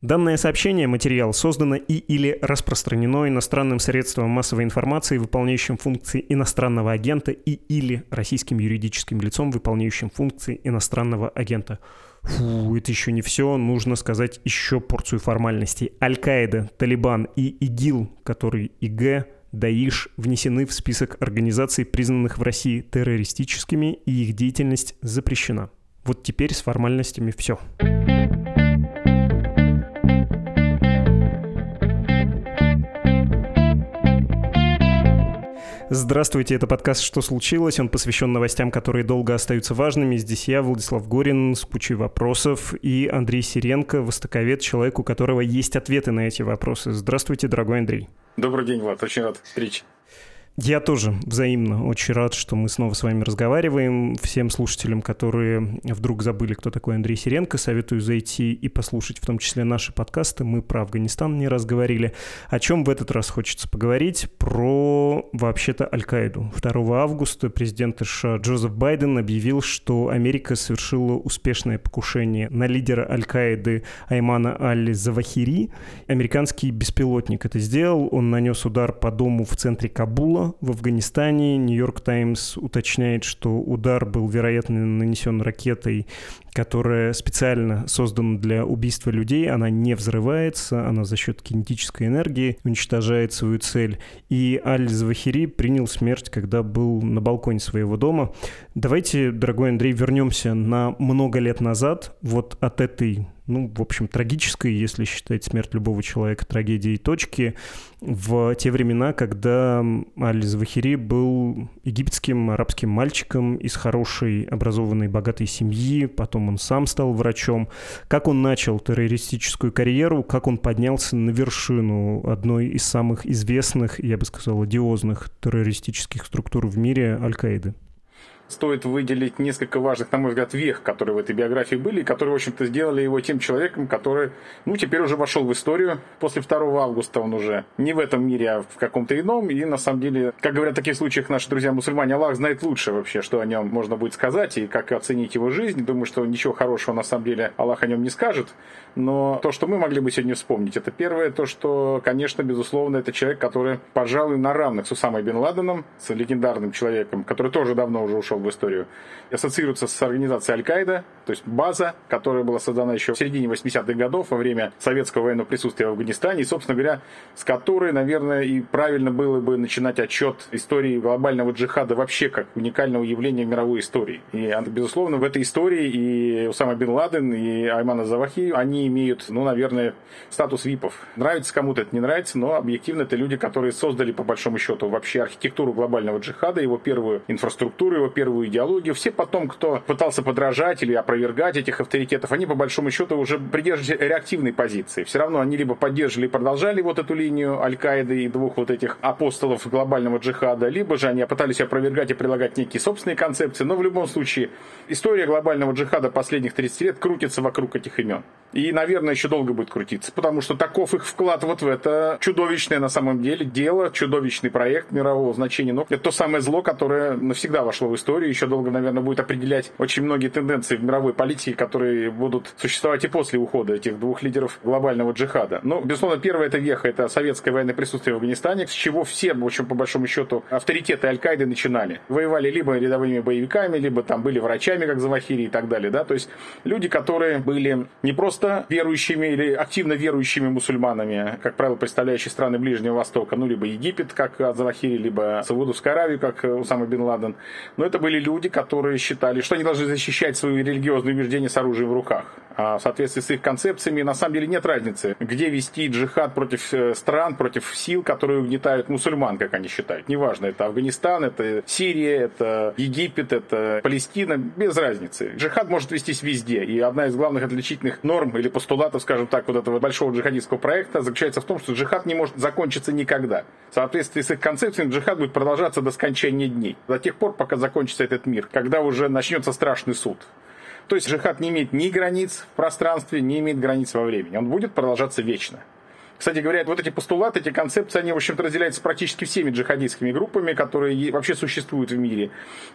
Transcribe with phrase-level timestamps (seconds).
[0.00, 7.32] Данное сообщение, материал, создано и или распространено иностранным средством массовой информации, выполняющим функции иностранного агента
[7.32, 11.80] и или российским юридическим лицом, выполняющим функции иностранного агента.
[12.22, 15.90] Фу, это еще не все, нужно сказать еще порцию формальностей.
[16.00, 23.98] Аль-Каида, Талибан и ИГИЛ, который ИГ, Даиш внесены в список организаций, признанных в России террористическими,
[24.06, 25.70] и их деятельность запрещена.
[26.04, 27.58] Вот теперь с формальностями все.
[35.90, 37.80] Здравствуйте, это подкаст «Что случилось?».
[37.80, 40.18] Он посвящен новостям, которые долго остаются важными.
[40.18, 45.76] Здесь я, Владислав Горин, с кучей вопросов, и Андрей Сиренко, востоковед, человек, у которого есть
[45.76, 46.92] ответы на эти вопросы.
[46.92, 48.10] Здравствуйте, дорогой Андрей.
[48.36, 49.02] Добрый день, Влад.
[49.02, 49.84] Очень рад встрече.
[50.60, 54.16] Я тоже взаимно очень рад, что мы снова с вами разговариваем.
[54.16, 59.38] Всем слушателям, которые вдруг забыли, кто такой Андрей Сиренко, советую зайти и послушать в том
[59.38, 60.42] числе наши подкасты.
[60.42, 62.12] Мы про Афганистан не раз говорили.
[62.48, 64.26] О чем в этот раз хочется поговорить?
[64.36, 66.52] Про, вообще-то, Аль-Каиду.
[66.60, 73.84] 2 августа президент США Джозеф Байден объявил, что Америка совершила успешное покушение на лидера Аль-Каиды
[74.08, 75.70] Аймана Аль-Завахири.
[76.08, 78.08] Американский беспилотник это сделал.
[78.10, 81.56] Он нанес удар по дому в центре Кабула, в Афганистане.
[81.56, 86.06] Нью-Йорк Таймс уточняет, что удар был, вероятно, нанесен ракетой,
[86.52, 89.50] которая специально создана для убийства людей.
[89.50, 93.98] Она не взрывается, она за счет кинетической энергии уничтожает свою цель.
[94.28, 98.32] И Аль-Завахири принял смерть, когда был на балконе своего дома.
[98.74, 104.74] Давайте, дорогой Андрей, вернемся на много лет назад, вот от этой ну, в общем, трагической,
[104.74, 107.54] если считать смерть любого человека трагедией точки,
[108.00, 109.84] в те времена, когда
[110.20, 117.68] Аль-Завахири был египетским арабским мальчиком из хорошей, образованной, богатой семьи, потом он сам стал врачом.
[118.06, 124.16] Как он начал террористическую карьеру, как он поднялся на вершину одной из самых известных, я
[124.16, 127.74] бы сказал, одиозных террористических структур в мире Аль-Каиды?
[128.48, 132.32] Стоит выделить несколько важных, на мой взгляд, вех, которые в этой биографии были, и которые,
[132.32, 134.30] в общем-то, сделали его тем человеком, который,
[134.64, 136.00] ну, теперь уже вошел в историю.
[136.18, 139.50] После 2 августа он уже не в этом мире, а в каком-то ином.
[139.50, 143.22] И, на самом деле, как говорят в таких случаях наши друзья-мусульмане, Аллах знает лучше вообще,
[143.22, 145.84] что о нем можно будет сказать и как оценить его жизнь.
[145.84, 148.48] Думаю, что ничего хорошего, на самом деле, Аллах о нем не скажет.
[148.94, 153.12] Но то, что мы могли бы сегодня вспомнить, это первое, то, что, конечно, безусловно, это
[153.12, 158.02] человек, который, пожалуй, на равных с Усамой Бен Ладеном, с легендарным человеком, который тоже давно
[158.02, 158.86] уже ушел в историю,
[159.30, 164.30] ассоциируется с организацией Аль-Каида, то есть база, которая была создана еще в середине 80-х годов
[164.30, 167.00] во время советского военного присутствия в Афганистане, и, собственно говоря,
[167.34, 173.02] с которой, наверное, и правильно было бы начинать отчет истории глобального джихада вообще как уникального
[173.02, 174.20] явления в мировой истории.
[174.32, 179.44] И, безусловно, в этой истории и Усама Бен Ладен, и Аймана Завахи, они имеют, ну,
[179.44, 179.94] наверное,
[180.30, 180.94] статус ВИПов.
[181.16, 185.22] Нравится кому-то это, не нравится, но объективно это люди, которые создали, по большому счету, вообще
[185.22, 188.94] архитектуру глобального джихада, его первую инфраструктуру, его первую идеологию.
[188.94, 194.00] Все потом, кто пытался подражать или опровергать этих авторитетов, они, по большому счету, уже придерживались
[194.00, 195.04] реактивной позиции.
[195.04, 198.98] Все равно они либо поддерживали и продолжали вот эту линию Аль-Каиды и двух вот этих
[199.00, 203.64] апостолов глобального джихада, либо же они пытались опровергать и прилагать некие собственные концепции.
[203.64, 204.50] Но в любом случае,
[204.88, 208.22] история глобального джихада последних 30 лет крутится вокруг этих имен.
[208.52, 212.78] И, наверное, еще долго будет крутиться, потому что таков их вклад вот в это чудовищное
[212.78, 215.72] на самом деле дело, чудовищный проект мирового значения.
[215.72, 219.72] Но это то самое зло, которое навсегда вошло в историю, еще долго, наверное, будет определять
[219.78, 224.58] очень многие тенденции в мировой политике, которые будут существовать и после ухода этих двух лидеров
[224.64, 225.60] глобального джихада.
[225.62, 229.44] Но, безусловно, первое это веха, это советское военное присутствие в Афганистане, с чего все, в
[229.44, 232.00] общем, по большому счету, авторитеты Аль-Каиды начинали.
[232.08, 236.14] Воевали либо рядовыми боевиками, либо там были врачами, как Завахири и так далее, да, то
[236.14, 236.30] есть
[236.64, 242.94] люди, которые были не просто верующими или активно верующими мусульманами, как правило, представляющие страны Ближнего
[242.94, 247.34] Востока, ну, либо Египет, как Азавахири, либо Саудовская Аравия, как Усама Бен Ладен.
[247.76, 251.90] Но это были люди, которые считали, что они должны защищать свои религиозные убеждения с оружием
[251.90, 252.24] в руках.
[252.56, 256.74] А в соответствии с их концепциями, на самом деле нет разницы, где вести джихад против
[256.74, 260.08] э, стран, против сил, которые угнетают мусульман, как они считают.
[260.08, 265.34] Неважно, это Афганистан, это Сирия, это Египет, это Палестина, без разницы.
[265.36, 266.64] Джихад может вестись везде.
[266.64, 271.00] И одна из главных отличительных норм или постулатов, скажем так, вот этого большого джихадистского проекта
[271.00, 273.44] заключается в том, что джихад не может закончиться никогда.
[273.70, 276.76] В соответствии с их концепциями джихад будет продолжаться до скончания дней.
[276.88, 280.18] До тех пор, пока закончится этот мир, когда уже начнется страшный суд.
[280.86, 284.36] То есть джихад не имеет ни границ в пространстве, не имеет границ во времени.
[284.36, 285.60] Он будет продолжаться вечно.
[286.18, 290.52] Кстати говоря, вот эти постулаты, эти концепции, они, в общем-то, разделяются практически всеми джихадистскими группами,
[290.52, 292.30] которые вообще существуют в мире.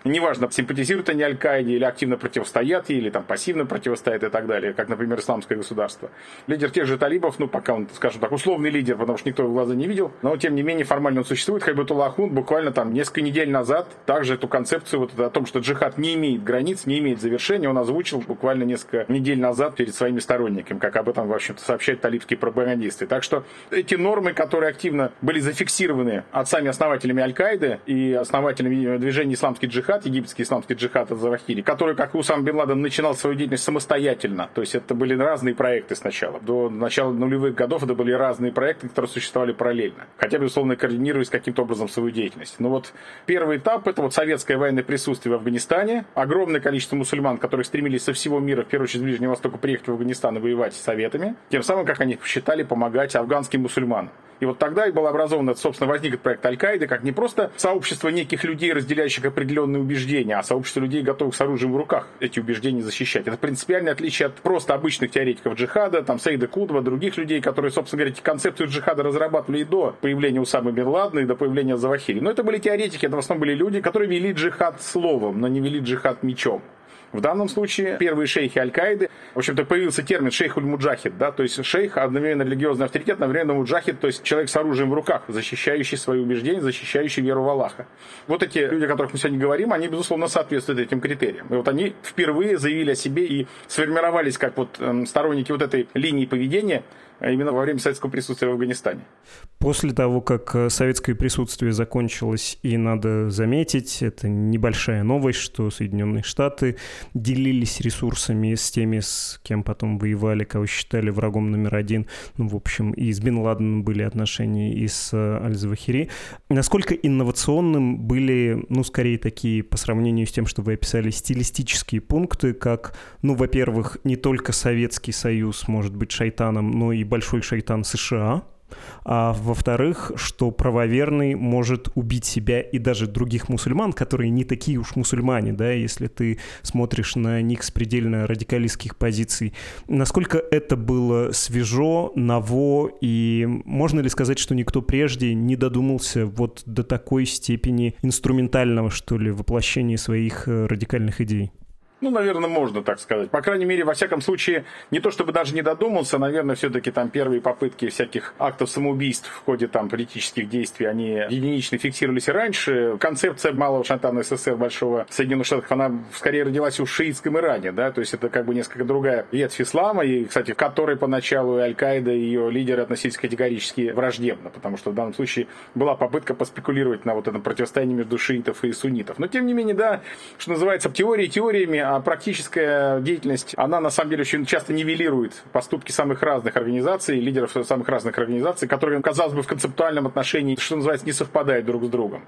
[0.05, 4.73] Неважно, симпатизируют они Аль-Каиде или активно противостоят ей, или там пассивно противостоят и так далее,
[4.73, 6.09] как, например, исламское государство.
[6.47, 9.51] Лидер тех же талибов, ну, пока он, скажем так, условный лидер, потому что никто его
[9.51, 11.63] глаза не видел, но, тем не менее, формально он существует.
[11.63, 15.97] Хайбатулла Ахунд буквально там несколько недель назад также эту концепцию вот о том, что джихад
[15.97, 20.79] не имеет границ, не имеет завершения, он озвучил буквально несколько недель назад перед своими сторонниками,
[20.79, 23.05] как об этом, в общем-то, сообщают талибские пропагандисты.
[23.05, 23.32] Так что
[23.71, 30.75] эти нормы, которые активно были зафиксированы отцами-основателями Аль-Каиды и основателями движения «Исламский джихад», египетский исламский
[30.75, 34.49] джихад от Завахири, который, как и Усам Бен Ладен, начинал свою деятельность самостоятельно.
[34.53, 36.39] То есть это были разные проекты сначала.
[36.39, 40.05] До начала нулевых годов это были разные проекты, которые существовали параллельно.
[40.17, 42.55] Хотя, безусловно, координировались каким-то образом свою деятельность.
[42.59, 42.93] Но вот
[43.25, 46.05] первый этап– это вот советское военное присутствие в Афганистане.
[46.13, 49.87] Огромное количество мусульман, которые стремились со всего мира, в первую очередь с Ближнего Востока, приехать
[49.87, 51.35] в Афганистан и воевать с советами.
[51.49, 54.11] Тем самым, как они считали, помогать афганским мусульманам.
[54.43, 58.43] И вот тогда и был образован, собственно, возник проект Аль-Каиды, как не просто сообщество неких
[58.43, 63.25] людей, разделяющих определенные убеждения, а сообщество людей, готовых с оружием в руках эти убеждения защищать.
[63.25, 67.99] Это принципиальное отличие от просто обычных теоретиков джихада, там Сейда Кудова, других людей, которые, собственно
[67.99, 72.19] говоря, эти концепцию джихада разрабатывали и до появления Усамы Бен Ладена, и до появления Завахири.
[72.19, 75.61] Но это были теоретики, это в основном были люди, которые вели джихад словом, но не
[75.61, 76.61] вели джихад мечом.
[77.13, 81.63] В данном случае первые шейхи Аль-Каиды, в общем-то, появился термин шейх муджахид да, то есть
[81.63, 86.19] шейх одновременно религиозный авторитет, одновременно муджахид, то есть человек с оружием в руках, защищающий свои
[86.19, 87.85] убеждения, защищающий веру в Аллаха.
[88.27, 91.47] Вот эти люди, о которых мы сегодня говорим, они, безусловно, соответствуют этим критериям.
[91.49, 95.87] И вот они впервые заявили о себе и сформировались как вот эм, сторонники вот этой
[95.93, 96.83] линии поведения,
[97.31, 99.01] именно во время советского присутствия в Афганистане.
[99.59, 106.23] После того, как э, советское присутствие закончилось, и надо заметить, это небольшая новость, что Соединенные
[106.23, 106.77] Штаты
[107.13, 112.07] делились ресурсами с теми, с кем потом воевали, кого считали врагом номер один.
[112.37, 116.09] Ну, в общем, и с Бен Ладеном были отношения, и с э, Аль-Завахири.
[116.49, 122.53] Насколько инновационным были, ну, скорее такие, по сравнению с тем, что вы описали, стилистические пункты,
[122.53, 128.43] как, ну, во-первых, не только Советский Союз может быть шайтаном, но и большой шайтан США,
[129.05, 134.95] а во-вторых, что правоверный может убить себя и даже других мусульман, которые не такие уж
[134.95, 139.53] мусульмане, да, если ты смотришь на них с предельно радикалистских позиций.
[139.87, 146.63] Насколько это было свежо, ново, и можно ли сказать, что никто прежде не додумался вот
[146.65, 151.51] до такой степени инструментального, что ли, воплощения своих э, радикальных идей?
[152.03, 153.29] Ну, наверное, можно так сказать.
[153.29, 157.09] По крайней мере, во всяком случае, не то чтобы даже не додумался, наверное, все-таки там
[157.09, 162.97] первые попытки всяких актов самоубийств в ходе там политических действий, они единично фиксировались и раньше.
[162.99, 168.01] Концепция малого шантана СССР Большого Соединенных Штатов, она скорее родилась в шиитском Иране, да, то
[168.01, 172.19] есть это как бы несколько другая ветвь ислама, и, кстати, в которой поначалу Аль-Каида и
[172.19, 177.29] ее лидеры относились категорически враждебно, потому что в данном случае была попытка поспекулировать на вот
[177.29, 179.19] этом противостоянии между шиитов и суннитов.
[179.19, 180.01] Но, тем не менее, да,
[180.37, 186.21] что называется, теории теориями, практическая деятельность, она на самом деле очень часто нивелирует поступки самых
[186.21, 191.13] разных организаций, лидеров самых разных организаций, которые, казалось бы, в концептуальном отношении, что называется, не
[191.13, 192.23] совпадают друг с другом.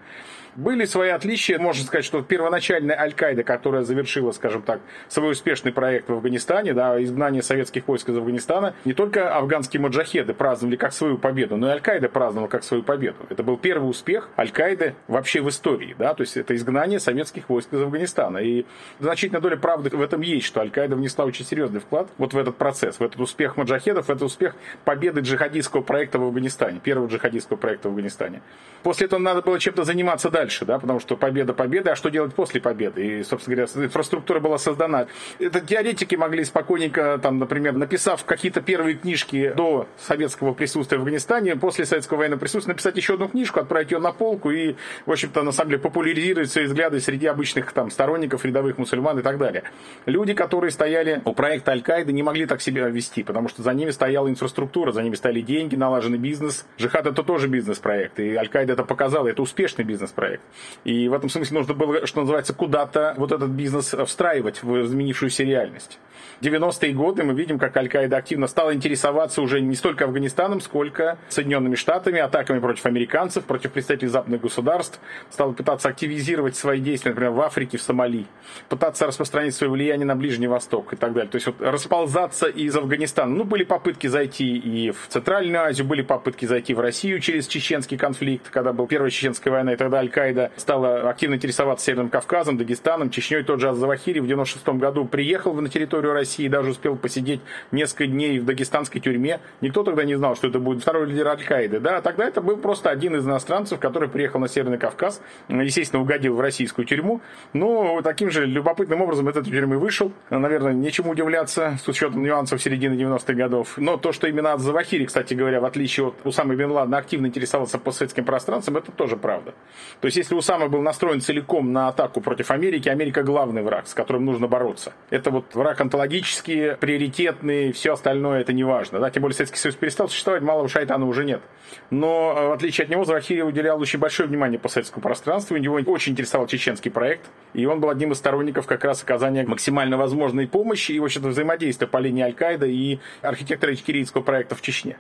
[0.56, 1.60] Были свои отличия.
[1.60, 4.80] Можно сказать, что первоначальная Аль-Каида, которая завершила, скажем так,
[5.10, 10.34] свой успешный проект в Афганистане, да, изгнание советских войск из Афганистана, не только афганские маджахеды
[10.34, 13.18] праздновали как свою победу, но и Аль-Каида праздновала как свою победу.
[13.30, 15.94] Это был первый успех Аль-Каиды вообще в истории.
[16.00, 16.14] Да?
[16.14, 18.38] То есть это изгнание советских войск из Афганистана.
[18.38, 18.66] И
[19.00, 22.56] значительная доля правды в этом есть, что Аль-Каида внесла очень серьезный вклад вот в этот
[22.58, 27.58] процесс, в этот успех маджахедов, в этот успех победы джихадистского проекта в Афганистане, первого джихадистского
[27.58, 28.42] проекта в Афганистане.
[28.84, 32.36] После этого надо было чем-то заниматься дальше, да, потому что победа победа, а что делать
[32.36, 33.20] после победы?
[33.20, 35.08] И, собственно говоря, инфраструктура была создана.
[35.40, 41.56] Это теоретики могли спокойненько, там, например, написав какие-то первые книжки до советского присутствия в Афганистане,
[41.56, 45.42] после советского военного присутствия, написать еще одну книжку, отправить ее на полку и, в общем-то,
[45.42, 49.64] на самом деле популяризировать свои взгляды среди обычных там сторонников, рядовых мусульман и так далее.
[50.06, 53.92] Люди, которые стояли у проекта Аль-Каиды, не могли так себя вести, потому что за ними
[53.92, 56.66] стояла инфраструктура, за ними стояли деньги, налаженный бизнес.
[56.78, 60.44] Джихад это тоже бизнес-проект, и Аль-Каида это показало, это успешный бизнес-проект.
[60.84, 65.44] И в этом смысле нужно было, что называется, куда-то вот этот бизнес встраивать в изменившуюся
[65.44, 66.00] реальность.
[66.42, 71.76] 90-е годы мы видим, как Аль-Каида активно стала интересоваться уже не столько Афганистаном, сколько Соединенными
[71.76, 75.00] Штатами, атаками против американцев, против представителей западных государств,
[75.30, 78.26] стала пытаться активизировать свои действия, например, в Африке, в Сомали,
[78.70, 81.30] пытаться распространять распространить свое влияние на Ближний Восток и так далее.
[81.30, 83.34] То есть вот расползаться из Афганистана.
[83.34, 87.98] Ну, были попытки зайти и в Центральную Азию, были попытки зайти в Россию через чеченский
[87.98, 93.10] конфликт, когда была Первая Чеченская война, и тогда Аль-Каида стала активно интересоваться Северным Кавказом, Дагестаном,
[93.10, 93.44] Чечней.
[93.44, 97.42] Тот же Азавахири в 96 году приехал на территорию России, даже успел посидеть
[97.72, 99.40] несколько дней в дагестанской тюрьме.
[99.62, 101.80] Никто тогда не знал, что это будет второй лидер Аль-Каиды.
[101.80, 102.02] Да?
[102.02, 106.40] Тогда это был просто один из иностранцев, который приехал на Северный Кавказ, естественно, угодил в
[106.42, 107.22] российскую тюрьму.
[107.54, 110.12] Но таким же любопытным образом из этой тюрьмы вышел.
[110.30, 113.74] Наверное, нечему удивляться с учетом нюансов середины 90-х годов.
[113.78, 117.28] Но то, что именно от Завахири, кстати говоря, в отличие от Усамы Бен Ладена, активно
[117.28, 119.54] интересовался постсоветским пространством, это тоже правда.
[120.02, 123.94] То есть, если Усама был настроен целиком на атаку против Америки, Америка главный враг, с
[123.94, 124.94] которым нужно бороться.
[125.10, 129.00] Это вот враг онтологический, приоритетный, все остальное это не важно.
[129.00, 129.10] Да?
[129.10, 131.42] Тем более Советский Союз перестал существовать, малого шайтана уже нет.
[131.90, 135.56] Но, э, в отличие от него, Завахири уделял очень большое внимание постсоветскому пространству.
[135.56, 137.26] Его очень интересовал чеченский проект.
[137.54, 141.30] И он был одним из сторонников как раз оказания максимально возможной помощи и, в общем-то,
[141.30, 144.98] взаимодействия по линии Аль-Каида и архитектора ичкерийского проекта в Чечне.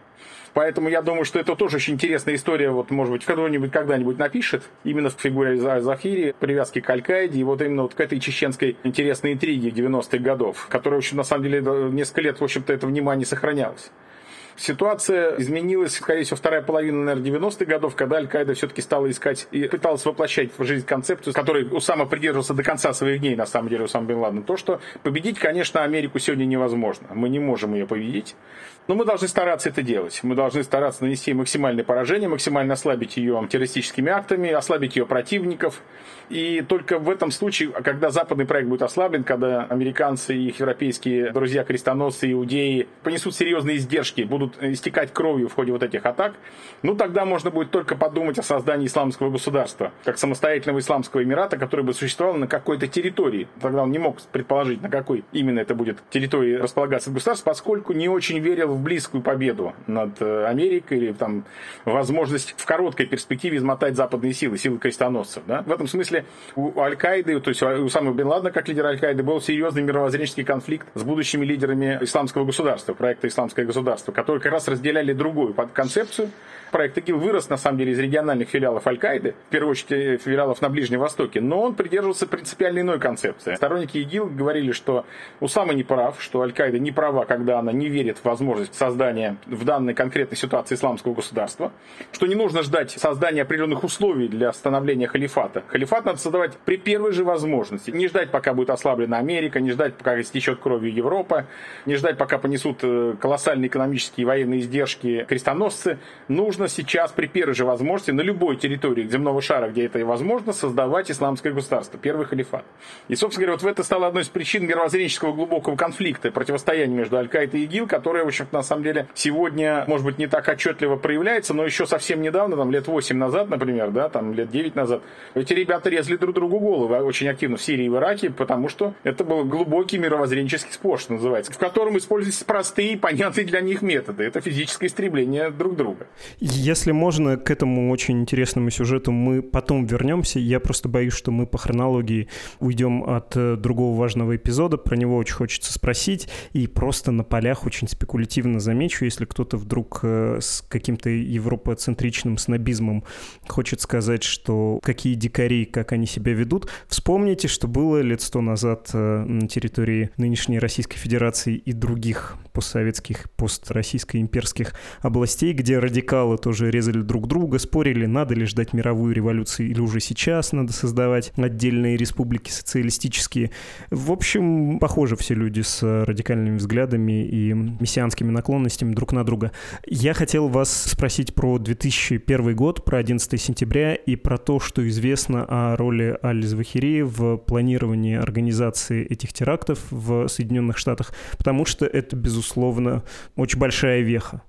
[0.53, 2.69] Поэтому я думаю, что это тоже очень интересная история.
[2.69, 7.61] Вот, может быть, кто-нибудь когда-нибудь напишет именно в фигуре Захири, привязки к Аль-Каиде, и вот
[7.61, 11.61] именно вот к этой чеченской интересной интриге 90-х годов, которая, в общем, на самом деле,
[11.91, 13.91] несколько лет, в общем-то, это внимание сохранялось.
[14.57, 19.67] Ситуация изменилась, скорее всего, вторая половина, наверное, 90-х годов, когда Аль-Каида все-таки стала искать и
[19.67, 23.83] пыталась воплощать в жизнь концепцию, которой Усама придерживался до конца своих дней, на самом деле,
[23.83, 24.43] Усама Бен Ладен.
[24.43, 27.07] То, что победить, конечно, Америку сегодня невозможно.
[27.13, 28.35] Мы не можем ее победить.
[28.87, 30.19] Но мы должны стараться это делать.
[30.21, 35.81] Мы должны стараться нанести максимальное поражение, максимально ослабить ее террористическими актами, ослабить ее противников.
[36.29, 41.31] И только в этом случае, когда западный проект будет ослаблен, когда американцы и их европейские
[41.31, 46.33] друзья-крестоносцы, иудеи понесут серьезные издержки, будут истекать кровью в ходе вот этих атак,
[46.81, 51.85] ну тогда можно будет только подумать о создании исламского государства, как самостоятельного исламского эмирата, который
[51.85, 53.47] бы существовал на какой-то территории.
[53.61, 58.09] Тогда он не мог предположить, на какой именно это будет территории располагаться государство, поскольку не
[58.09, 61.45] очень верил в близкую победу над э, Америкой или там
[61.85, 65.43] возможность в короткой перспективе измотать западные силы, силы крестоносцев.
[65.47, 65.61] Да?
[65.61, 66.25] В этом смысле
[66.55, 70.87] у Аль-Каиды, то есть у самого Бен Ладена как лидера Аль-Каиды был серьезный мировоззренческий конфликт
[70.93, 76.31] с будущими лидерами исламского государства, проекта «Исламское государство», как раз разделяли другую концепцию.
[76.75, 80.61] Проект ИГИЛ вырос, на самом деле, из региональных филиалов Аль-Каиды, в первую очередь э, филиалов
[80.61, 83.55] на Ближнем Востоке, но он придерживался принципиально иной концепции.
[83.55, 85.05] Сторонники ИГИЛ говорили, что
[85.39, 89.63] Усама не прав, что Аль-Каида не права, когда она не верит в возможность создания в
[89.63, 91.71] данной конкретной ситуации исламского государства,
[92.11, 95.63] что не нужно ждать создания определенных условий для становления халифата.
[95.67, 97.91] Халифат надо создавать при первой же возможности.
[97.91, 101.45] Не ждать, пока будет ослаблена Америка, не ждать, пока истечет кровью Европа,
[101.85, 105.99] не ждать, пока понесут э, колоссальные экономические и военные издержки крестоносцы.
[106.27, 111.11] Нужно сейчас при первой же возможности на любой территории земного шара, где это возможно, создавать
[111.11, 112.65] исламское государство, первый халифат.
[113.07, 117.17] И, собственно говоря, вот в это стало одной из причин мировоззренческого глубокого конфликта, противостояния между
[117.17, 120.95] Аль-Каидой и ИГИЛ, которое, в общем на самом деле, сегодня, может быть, не так отчетливо
[120.95, 125.01] проявляется, но еще совсем недавно, там, лет 8 назад, например, да, там, лет 9 назад,
[125.33, 128.93] эти ребята резали друг другу головы очень активно в Сирии и в Ираке, потому что
[129.03, 134.23] это был глубокий мировоззренческий спор, что называется, в котором используются простые, понятные для них методы.
[134.23, 136.07] Это физическое истребление друг друга.
[136.47, 140.37] Если можно, к этому очень интересному сюжету мы потом вернемся.
[140.37, 142.27] Я просто боюсь, что мы по хронологии
[142.59, 144.77] уйдем от э, другого важного эпизода.
[144.77, 146.29] Про него очень хочется спросить.
[146.53, 153.05] И просто на полях очень спекулятивно замечу, если кто-то вдруг э, с каким-то европоцентричным снобизмом
[153.47, 158.91] хочет сказать, что какие дикари, как они себя ведут, вспомните, что было лет сто назад
[158.93, 167.01] э, на территории нынешней Российской Федерации и других постсоветских, построссийско-имперских областей, где радикалы тоже резали
[167.01, 172.49] друг друга, спорили, надо ли ждать мировую революцию или уже сейчас надо создавать отдельные республики
[172.49, 173.51] социалистические.
[173.91, 179.51] В общем, похожи все люди с радикальными взглядами и мессианскими наклонностями друг на друга.
[179.85, 185.45] Я хотел вас спросить про 2001 год, про 11 сентября и про то, что известно
[185.47, 192.44] о роли Аль-Завахири в планировании организации этих терактов в Соединенных Штатах, потому что это, безусловно,
[192.45, 193.03] безусловно,
[193.35, 194.41] очень большая веха.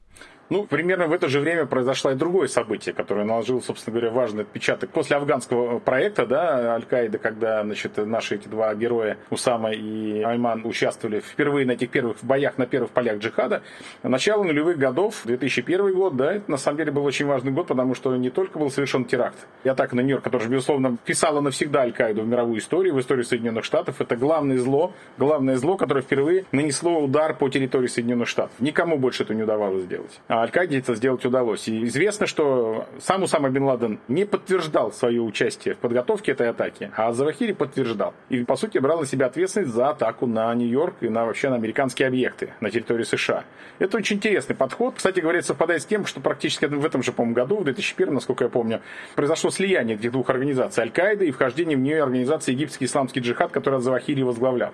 [0.49, 4.43] Ну, примерно в это же время произошло и другое событие, которое наложило, собственно говоря, важный
[4.45, 4.91] отпечаток.
[4.91, 11.19] После афганского проекта, да, Аль-Каида, когда, значит, наши эти два героя, Усама и Айман, участвовали
[11.19, 13.63] впервые на этих первых боях, на первых полях джихада,
[14.05, 17.97] начало нулевых годов, 2001 год, да, это на самом деле был очень важный год, потому
[17.97, 22.23] что не только был совершен теракт и атака на Нью-Йорк, которая, безусловно, вписала навсегда Аль-Каиду
[22.23, 24.01] в мировую историю, в историю Соединенных Штатов.
[24.01, 28.53] Это главное зло, главное зло, которое впервые нанесло удар по территории Соединенных Штатов.
[28.61, 30.21] Никому больше это не удавалось сделать.
[30.37, 31.67] А Аль-Каиде это сделать удалось.
[31.67, 36.91] И известно, что сам Усама Бен Ладен не подтверждал свое участие в подготовке этой атаки,
[36.95, 38.13] а Завахири подтверждал.
[38.29, 41.57] И, по сути, брал на себя ответственность за атаку на Нью-Йорк и на вообще на
[41.57, 43.45] американские объекты на территории США.
[43.79, 44.95] Это очень интересный подход.
[44.97, 48.45] Кстати говоря, совпадает с тем, что практически в этом же, по-моему, году, в 2001, насколько
[48.45, 48.83] я помню,
[49.15, 53.81] произошло слияние этих двух организаций Аль-Каиды и вхождение в нее организации Египетский исламский джихад, который
[53.81, 54.73] Завахири возглавлял.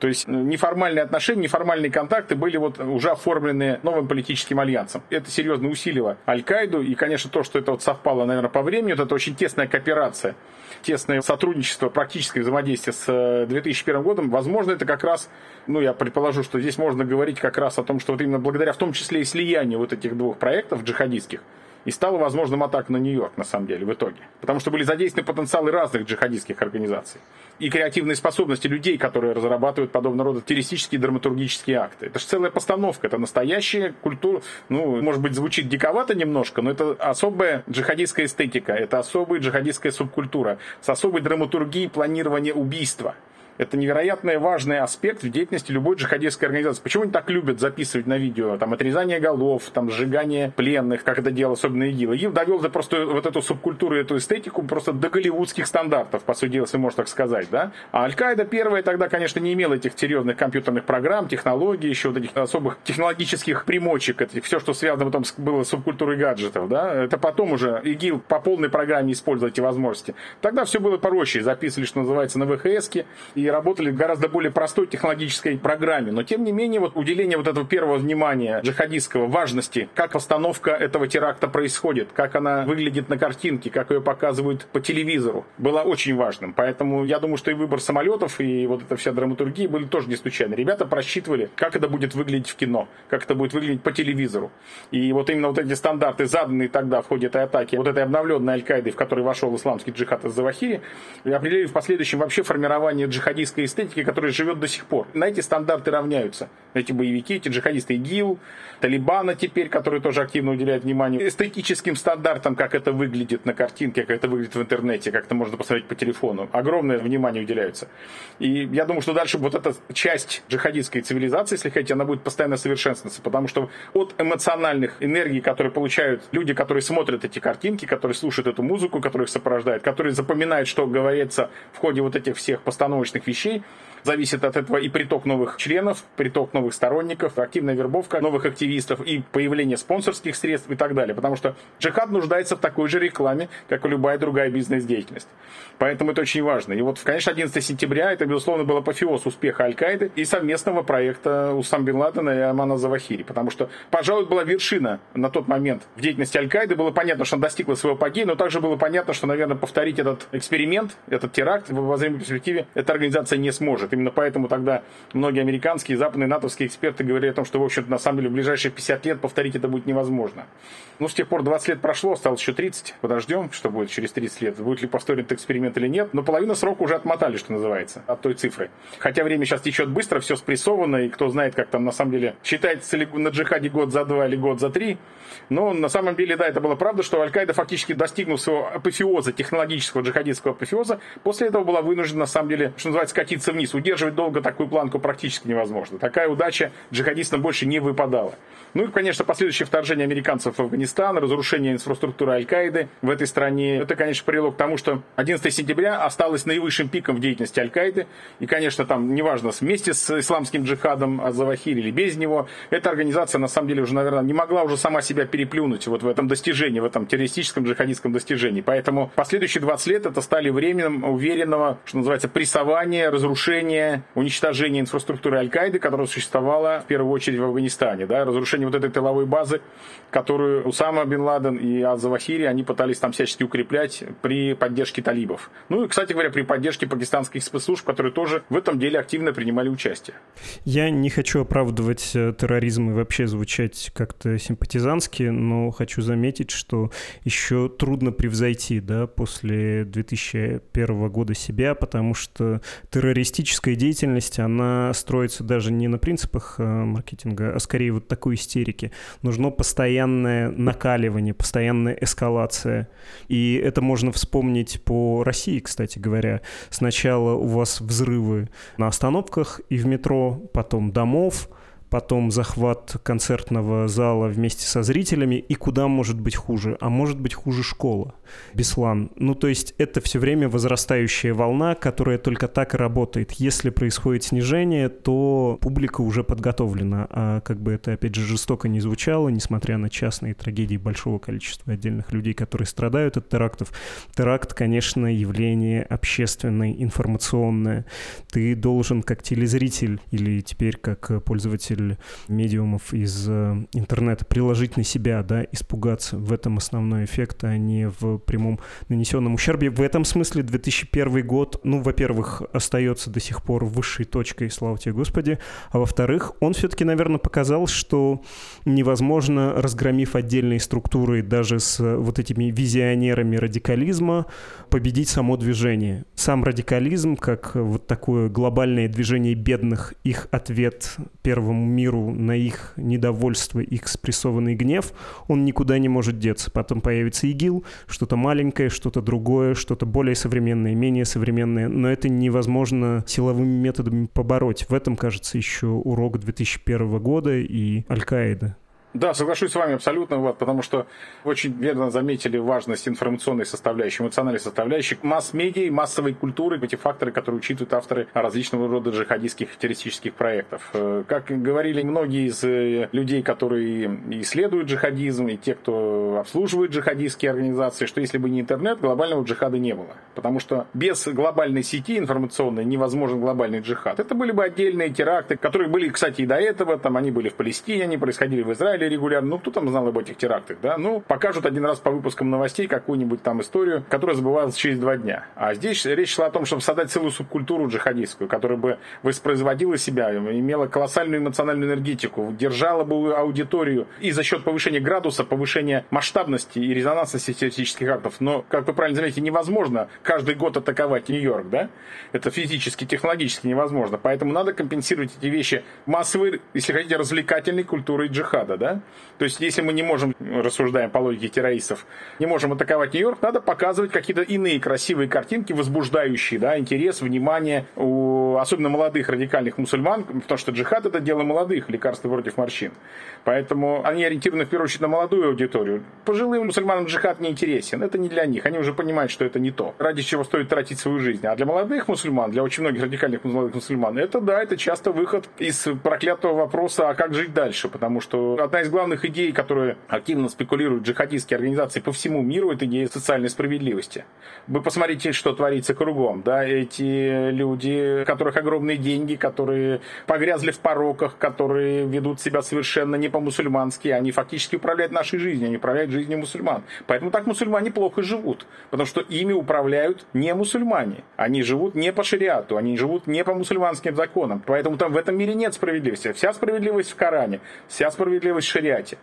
[0.00, 4.99] То есть э, неформальные отношения, неформальные контакты были вот уже оформлены новым политическим альянсом.
[5.08, 6.82] Это серьезно усилило Аль-Каиду.
[6.82, 10.34] И, конечно, то, что это вот совпало, наверное, по времени, вот это очень тесная кооперация,
[10.82, 15.30] тесное сотрудничество, практическое взаимодействие с 2001 э, годом, возможно, это как раз,
[15.66, 18.72] ну, я предположу, что здесь можно говорить как раз о том, что вот именно благодаря
[18.72, 21.40] в том числе и слиянию вот этих двух проектов джихадистских,
[21.84, 24.18] и стала возможным атака на Нью-Йорк, на самом деле, в итоге.
[24.40, 27.20] Потому что были задействованы потенциалы разных джихадистских организаций.
[27.58, 32.06] И креативные способности людей, которые разрабатывают подобного рода террористические драматургические акты.
[32.06, 34.42] Это же целая постановка, это настоящая культура.
[34.68, 40.58] Ну, может быть, звучит диковато немножко, но это особая джихадистская эстетика, это особая джихадистская субкультура
[40.80, 43.14] с особой драматургией планирования убийства.
[43.60, 46.80] Это невероятно важный аспект в деятельности любой джихадистской организации.
[46.82, 51.30] Почему они так любят записывать на видео там, отрезание голов, там, сжигание пленных, как это
[51.30, 52.14] делал особенно ИГИЛ.
[52.14, 56.56] ИГИЛ довел до просто вот эту субкультуру, эту эстетику просто до голливудских стандартов, по сути
[56.56, 57.48] если можно так сказать.
[57.50, 57.72] Да?
[57.92, 62.34] А Аль-Каида первая тогда, конечно, не имела этих серьезных компьютерных программ, технологий, еще вот этих
[62.34, 66.70] особых технологических примочек, этих, все, что связано потом с, было с субкультурой гаджетов.
[66.70, 66.94] Да?
[66.94, 70.14] Это потом уже ИГИЛ по полной программе использовал эти возможности.
[70.40, 71.42] Тогда все было проще.
[71.42, 72.90] Записывали, что называется, на ВХС,
[73.34, 76.12] и работали в гораздо более простой технологической программе.
[76.12, 81.08] Но тем не менее, вот уделение вот этого первого внимания джихадистского важности, как постановка этого
[81.08, 86.52] теракта происходит, как она выглядит на картинке, как ее показывают по телевизору, было очень важным.
[86.52, 90.16] Поэтому я думаю, что и выбор самолетов, и вот эта вся драматургия были тоже не
[90.16, 90.54] случайны.
[90.54, 94.50] Ребята просчитывали, как это будет выглядеть в кино, как это будет выглядеть по телевизору.
[94.90, 98.54] И вот именно вот эти стандарты, заданные тогда в ходе этой атаки, вот этой обновленной
[98.54, 100.80] Аль-Каидой, в которой вошел исламский джихад из Завахири,
[101.24, 105.06] определили в последующем вообще формирование джихадистов джихадистской эстетики, которая живет до сих пор.
[105.14, 108.38] На эти стандарты равняются эти боевики, эти джихадисты ИГИЛ,
[108.80, 114.16] Талибана теперь, которые тоже активно уделяют внимание эстетическим стандартам, как это выглядит на картинке, как
[114.16, 116.48] это выглядит в интернете, как это можно посмотреть по телефону.
[116.52, 117.88] Огромное внимание уделяются.
[118.38, 122.56] И я думаю, что дальше вот эта часть джихадистской цивилизации, если хотите, она будет постоянно
[122.56, 128.46] совершенствоваться, потому что от эмоциональных энергий, которые получают люди, которые смотрят эти картинки, которые слушают
[128.46, 133.19] эту музыку, которая их сопровождает, которые запоминают, что говорится в ходе вот этих всех постановочных
[133.20, 133.62] fichier,
[134.02, 139.22] зависит от этого и приток новых членов, приток новых сторонников, активная вербовка новых активистов и
[139.32, 141.14] появление спонсорских средств и так далее.
[141.14, 145.28] Потому что джихад нуждается в такой же рекламе, как и любая другая бизнес-деятельность.
[145.78, 146.74] Поэтому это очень важно.
[146.74, 151.84] И вот, конечно, 11 сентября это, безусловно, был апофеоз успеха Аль-Каиды и совместного проекта Усам
[151.84, 153.22] Бен Ладена и Амана Завахири.
[153.22, 156.74] Потому что, пожалуй, была вершина на тот момент в деятельности Аль-Каиды.
[156.76, 160.28] Было понятно, что она достигла своего апогея, но также было понятно, что, наверное, повторить этот
[160.32, 163.89] эксперимент, этот теракт в обозримой перспективе эта организация не сможет.
[163.90, 164.82] Вот именно поэтому тогда
[165.14, 168.32] многие американские, западные, натовские эксперты говорили о том, что, в общем-то, на самом деле в
[168.32, 170.46] ближайшие 50 лет повторить это будет невозможно.
[171.00, 172.94] Ну, с тех пор 20 лет прошло, осталось еще 30.
[173.00, 174.56] Подождем, что будет через 30 лет.
[174.58, 176.14] Будет ли повторен этот эксперимент или нет.
[176.14, 178.70] Но половину срока уже отмотали, что называется, от той цифры.
[179.00, 182.36] Хотя время сейчас течет быстро, все спрессовано, и кто знает, как там на самом деле
[182.44, 184.98] считается ли на джихаде год за два или год за три.
[185.48, 190.02] Но на самом деле, да, это было правда, что Аль-Каида фактически достигнув своего апофеоза, технологического
[190.02, 194.40] джихадистского апофеоза, после этого была вынуждена, на самом деле, что называется, катиться вниз удерживать долго
[194.40, 195.98] такую планку практически невозможно.
[195.98, 198.34] Такая удача джихадистам больше не выпадала.
[198.74, 203.96] Ну и, конечно, последующее вторжение американцев в Афганистан, разрушение инфраструктуры Аль-Каиды в этой стране, это,
[203.96, 208.06] конечно, привело к тому, что 11 сентября осталось наивысшим пиком в деятельности Аль-Каиды.
[208.38, 213.48] И, конечно, там, неважно, вместе с исламским джихадом Азавахири или без него, эта организация, на
[213.48, 216.84] самом деле, уже, наверное, не могла уже сама себя переплюнуть вот в этом достижении, в
[216.84, 218.60] этом террористическом джихадистском достижении.
[218.60, 223.69] Поэтому последующие 20 лет это стали временем уверенного, что называется, прессования, разрушения,
[224.14, 228.90] уничтожения инфраструктуры Аль-Каиды, которая существовала в первую очередь в Афганистане, да, разрушение разрушение вот этой
[228.90, 229.60] тыловой базы,
[230.10, 235.50] которую Усама Бен Ладен и Азавахири, они пытались там всячески укреплять при поддержке талибов.
[235.68, 239.68] Ну и, кстати говоря, при поддержке пакистанских спецслужб, которые тоже в этом деле активно принимали
[239.68, 240.16] участие.
[240.64, 246.90] Я не хочу оправдывать э, терроризм и вообще звучать как-то симпатизански, но хочу заметить, что
[247.24, 255.70] еще трудно превзойти да, после 2001 года себя, потому что террористическая деятельность, она строится даже
[255.70, 258.90] не на принципах э, маркетинга, а скорее вот такой истерики.
[259.22, 262.88] Нужно постоянное накаливание, постоянная эскалация.
[263.28, 266.40] И это можно вспомнить по России, кстати говоря.
[266.70, 271.48] Сначала у вас взрывы на остановках и в метро, потом домов,
[271.90, 276.78] потом захват концертного зала вместе со зрителями, и куда может быть хуже?
[276.80, 278.14] А может быть хуже школа,
[278.54, 279.10] Беслан.
[279.16, 283.32] Ну, то есть это все время возрастающая волна, которая только так и работает.
[283.32, 287.08] Если происходит снижение, то публика уже подготовлена.
[287.10, 291.72] А как бы это, опять же, жестоко не звучало, несмотря на частные трагедии большого количества
[291.72, 293.72] отдельных людей, которые страдают от терактов,
[294.14, 297.84] теракт, конечно, явление общественное, информационное.
[298.30, 301.79] Ты должен как телезритель или теперь как пользователь
[302.28, 306.16] медиумов из э, интернета приложить на себя, да, испугаться.
[306.16, 309.70] В этом основной эффект, а не в прямом нанесенном ущербе.
[309.70, 314.92] В этом смысле 2001 год, ну, во-первых, остается до сих пор высшей точкой, слава тебе,
[314.94, 315.38] Господи,
[315.70, 318.22] а во-вторых, он все-таки, наверное, показал, что
[318.64, 324.26] невозможно, разгромив отдельные структуры даже с вот этими визионерами радикализма,
[324.68, 326.04] победить само движение.
[326.14, 333.60] Сам радикализм, как вот такое глобальное движение бедных, их ответ первому миру на их недовольство,
[333.60, 334.92] их спрессованный гнев,
[335.28, 336.50] он никуда не может деться.
[336.50, 343.04] Потом появится ИГИЛ, что-то маленькое, что-то другое, что-то более современное, менее современное, но это невозможно
[343.06, 344.66] силовыми методами побороть.
[344.68, 348.56] В этом, кажется, еще урок 2001 года и Аль-Каида.
[348.92, 350.86] Да, соглашусь с вами абсолютно, вот, потому что
[351.24, 357.38] очень верно заметили важность информационной составляющей, эмоциональной составляющей, масс-медиа и массовой культуры, эти факторы, которые
[357.38, 360.70] учитывают авторы различного рода джихадистских террористических проектов.
[360.72, 367.30] Э, как говорили многие из э, людей, которые исследуют джихадизм, и те, кто обслуживает джихадистские
[367.30, 369.94] организации, что если бы не интернет, глобального джихада не было.
[370.16, 374.00] Потому что без глобальной сети информационной невозможен глобальный джихад.
[374.00, 377.34] Это были бы отдельные теракты, которые были, кстати, и до этого, там они были в
[377.34, 379.30] Палестине, они происходили в Израиле, обсуждали регулярно.
[379.30, 380.78] Ну, кто там знал об этих терактах, да?
[380.78, 385.26] Ну, покажут один раз по выпускам новостей какую-нибудь там историю, которая забывалась через два дня.
[385.36, 390.10] А здесь речь шла о том, чтобы создать целую субкультуру джихадистскую, которая бы воспроизводила себя,
[390.14, 396.74] имела колоссальную эмоциональную энергетику, держала бы аудиторию и за счет повышения градуса, повышения масштабности и
[396.74, 398.14] резонансности террористических актов.
[398.20, 401.68] Но, как вы правильно заметите, невозможно каждый год атаковать Нью-Йорк, да?
[402.12, 403.98] Это физически, технологически невозможно.
[403.98, 408.69] Поэтому надо компенсировать эти вещи массовой, если хотите, развлекательной культурой джихада, да?
[409.18, 411.86] То есть, если мы не можем, рассуждаем по логике террористов,
[412.18, 418.09] не можем атаковать Нью-Йорк, надо показывать какие-то иные красивые картинки, возбуждающие да, интерес, внимание у
[418.38, 422.72] особенно молодых радикальных мусульман, потому что джихад это дело молодых, лекарства против морщин.
[423.24, 425.82] Поэтому они ориентированы в первую очередь на молодую аудиторию.
[426.04, 429.50] Пожилым мусульманам джихад не интересен, это не для них, они уже понимают, что это не
[429.50, 431.26] то, ради чего стоит тратить свою жизнь.
[431.26, 435.28] А для молодых мусульман, для очень многих радикальных молодых мусульман, это да, это часто выход
[435.38, 440.28] из проклятого вопроса, а как жить дальше, потому что одна из главных идей, которые активно
[440.28, 444.04] спекулируют джихадистские организации по всему миру, это идея социальной справедливости.
[444.46, 446.22] Вы посмотрите, что творится кругом.
[446.22, 446.44] Да?
[446.44, 453.08] Эти люди, у которых огромные деньги, которые погрязли в пороках, которые ведут себя совершенно не
[453.08, 456.62] по-мусульмански, они фактически управляют нашей жизнью, они управляют жизнью мусульман.
[456.86, 461.02] Поэтому так мусульмане плохо живут, потому что ими управляют не мусульмане.
[461.16, 464.42] Они живут не по шариату, они живут не по мусульманским законам.
[464.44, 466.12] Поэтому там в этом мире нет справедливости.
[466.12, 468.98] Вся справедливость в Коране, вся справедливость в шариате.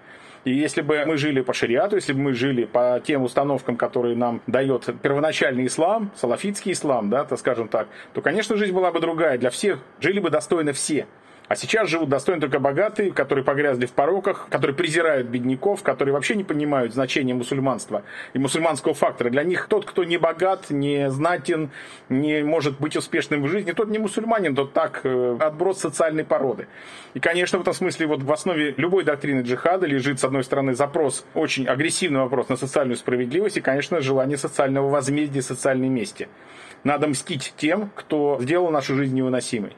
[0.45, 4.15] И если бы мы жили по шариату, если бы мы жили по тем установкам, которые
[4.15, 9.00] нам дает первоначальный ислам, салафитский ислам, да, то скажем так, то, конечно, жизнь была бы
[9.00, 11.08] другая для всех, жили бы достойно все.
[11.47, 16.36] А сейчас живут достойно только богатые, которые погрязли в пороках, которые презирают бедняков, которые вообще
[16.36, 19.29] не понимают значения мусульманства и мусульманского фактора.
[19.29, 21.69] Для них тот, кто не богат, не знатен,
[22.10, 26.67] не может быть успешным в жизни, тот не мусульманин, тот так, э, отброс социальной породы.
[27.13, 30.73] И, конечно, в этом смысле вот в основе любой доктрины джихада лежит, с одной стороны,
[30.73, 36.27] запрос, очень агрессивный вопрос на социальную справедливость и, конечно, желание социального возмездия, социальной мести.
[36.83, 39.73] Надо мстить тем, кто сделал нашу жизнь невыносимой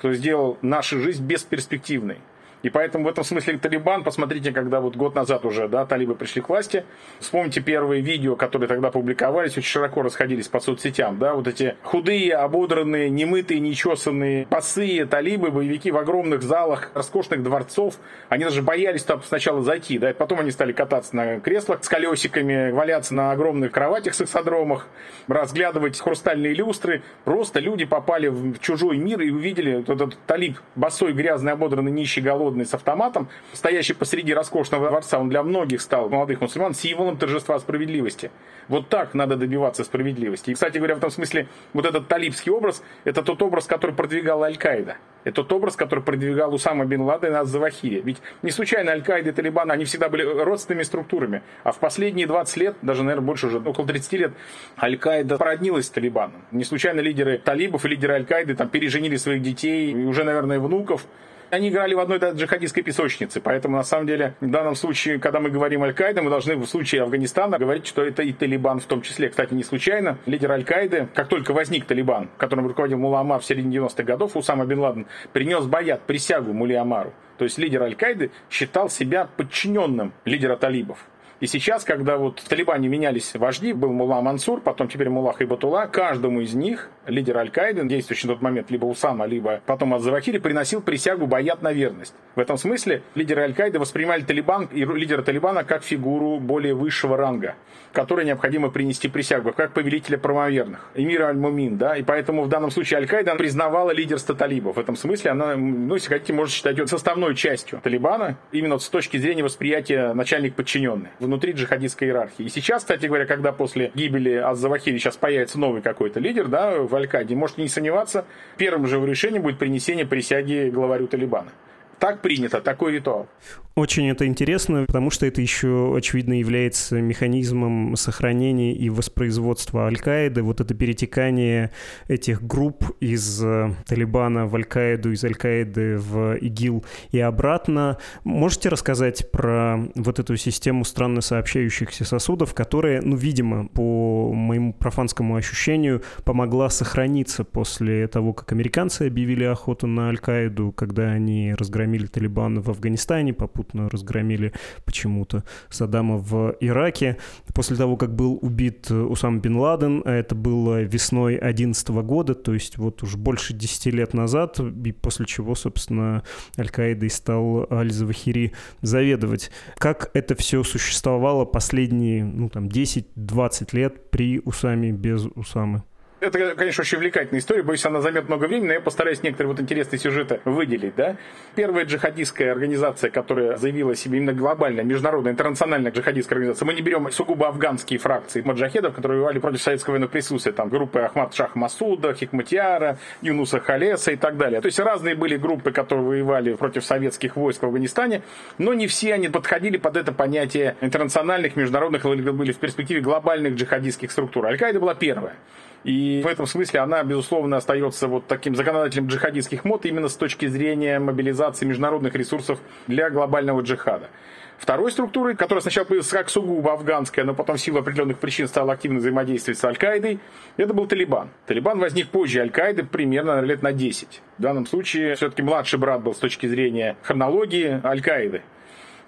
[0.00, 2.16] кто сделал нашу жизнь бесперспективной.
[2.62, 6.42] И поэтому в этом смысле Талибан, посмотрите, когда вот год назад уже, да, талибы пришли
[6.42, 6.84] к власти,
[7.18, 12.34] вспомните первые видео, которые тогда публиковались, очень широко расходились по соцсетям, да, вот эти худые,
[12.34, 17.94] ободранные, немытые, нечесанные, босые талибы, боевики в огромных залах, роскошных дворцов,
[18.28, 21.88] они даже боялись там сначала зайти, да, и потом они стали кататься на креслах с
[21.88, 24.86] колесиками, валяться на огромных кроватях с эксодромах,
[25.28, 31.12] разглядывать хрустальные люстры, просто люди попали в чужой мир и увидели вот этот талиб, босой,
[31.12, 36.08] грязный, ободранный, нищий, голодный, голодный с автоматом, стоящий посреди роскошного дворца, он для многих стал,
[36.08, 38.30] молодых мусульман, символом торжества справедливости.
[38.68, 40.50] Вот так надо добиваться справедливости.
[40.50, 44.42] И, кстати говоря, в этом смысле вот этот талибский образ, это тот образ, который продвигал
[44.42, 44.96] Аль-Каида.
[45.22, 48.00] Это тот образ, который продвигал Усама бен Ладен от Завахири.
[48.00, 51.42] Ведь не случайно Аль-Каида и Талибан, они всегда были родственными структурами.
[51.62, 54.32] А в последние 20 лет, даже, наверное, больше уже, около 30 лет,
[54.80, 56.42] Аль-Каида породнилась с Талибаном.
[56.52, 61.06] Не случайно лидеры талибов и лидеры Аль-Каиды там переженили своих детей, и уже, наверное, внуков,
[61.50, 65.50] Они играли в одной джихадистской песочнице, поэтому на самом деле в данном случае, когда мы
[65.50, 69.28] говорим Аль-Каида, мы должны в случае Афганистана говорить, что это и Талибан в том числе.
[69.28, 73.78] Кстати, не случайно лидер Аль-Каиды, как только возник Талибан, которым руководил Мула Амар в середине
[73.78, 77.12] 90-х годов, Усама Бен Ладен принес баят, присягу Мули Амару.
[77.36, 81.04] То есть лидер Аль-Каиды считал себя подчиненным лидера талибов.
[81.40, 85.86] И сейчас, когда вот в Талибане менялись вожди, был Мула Мансур, потом теперь Мула Хайбатула,
[85.86, 90.82] каждому из них лидер Аль-Каиды, действующий на тот момент либо Усама, либо потом Аз-Завахири, приносил
[90.82, 92.14] присягу боят на верность.
[92.34, 97.54] В этом смысле лидеры Аль-Каиды воспринимали Талибан и лидера Талибана как фигуру более высшего ранга,
[97.94, 102.98] которой необходимо принести присягу, как повелителя правоверных, эмира Аль-Мумин, да, и поэтому в данном случае
[102.98, 104.76] Аль-Каида признавала лидерство талибов.
[104.76, 109.16] В этом смысле она, ну, если хотите, можно считать составной частью Талибана, именно с точки
[109.16, 112.44] зрения восприятия начальник подчиненный внутри джихадистской иерархии.
[112.44, 116.94] И сейчас, кстати говоря, когда после гибели Аз-Завахири сейчас появится новый какой-то лидер, да, в
[116.94, 118.24] Аль-Каиде, можете не сомневаться,
[118.56, 121.52] первым же решением будет принесение присяги главарю Талибана.
[122.00, 123.28] Так принято, такой ритуал.
[123.76, 130.42] Очень это интересно, потому что это еще, очевидно, является механизмом сохранения и воспроизводства Аль-Каиды.
[130.42, 131.70] Вот это перетекание
[132.08, 137.98] этих групп из э, Талибана в Аль-Каиду, из Аль-Каиды в ИГИЛ и обратно.
[138.24, 145.36] Можете рассказать про вот эту систему странно сообщающихся сосудов, которая, ну, видимо, по моему профанскому
[145.36, 152.60] ощущению, помогла сохраниться после того, как американцы объявили охоту на Аль-Каиду, когда они разгромили Талибан
[152.60, 154.52] в Афганистане, попутно разгромили
[154.84, 157.16] почему-то Саддама в Ираке.
[157.54, 162.54] После того, как был убит Усам Бен Ладен, а это было весной 2011 года, то
[162.54, 166.22] есть вот уж больше 10 лет назад, и после чего, собственно,
[166.58, 169.50] Аль-Каидой стал Аль-Завахири заведовать.
[169.78, 175.82] Как это все существовало последние, ну, там, 10-20 лет при Усаме без Усамы?
[176.20, 177.62] Это, конечно, очень увлекательная история.
[177.62, 180.94] Боюсь, она займет много времени, но я постараюсь некоторые вот интересные сюжеты выделить.
[180.94, 181.16] Да?
[181.54, 186.66] Первая джихадистская организация, которая заявила себе именно глобальная, международная, интернациональная джихадистская организация.
[186.66, 190.52] Мы не берем сугубо афганские фракции маджахедов, которые воевали против советского военного присутствия.
[190.52, 194.60] Там группы Ахмад Шах Масуда, Хикматьяра, Юнуса Халеса и так далее.
[194.60, 198.20] То есть разные были группы, которые воевали против советских войск в Афганистане,
[198.58, 203.54] но не все они подходили под это понятие интернациональных, международных или были в перспективе глобальных
[203.54, 204.44] джихадистских структур.
[204.44, 205.34] Аль-Каида была первая.
[205.84, 210.46] И в этом смысле она, безусловно, остается вот таким законодателем джихадистских мод именно с точки
[210.46, 214.08] зрения мобилизации международных ресурсов для глобального джихада.
[214.58, 218.74] Второй структурой, которая сначала появилась как сугубо афганская, но потом в силу определенных причин стала
[218.74, 220.18] активно взаимодействовать с Аль-Каидой,
[220.58, 221.30] это был Талибан.
[221.46, 224.20] Талибан возник позже Аль-Каиды, примерно лет на 10.
[224.36, 228.42] В данном случае все-таки младший брат был с точки зрения хронологии Аль-Каиды.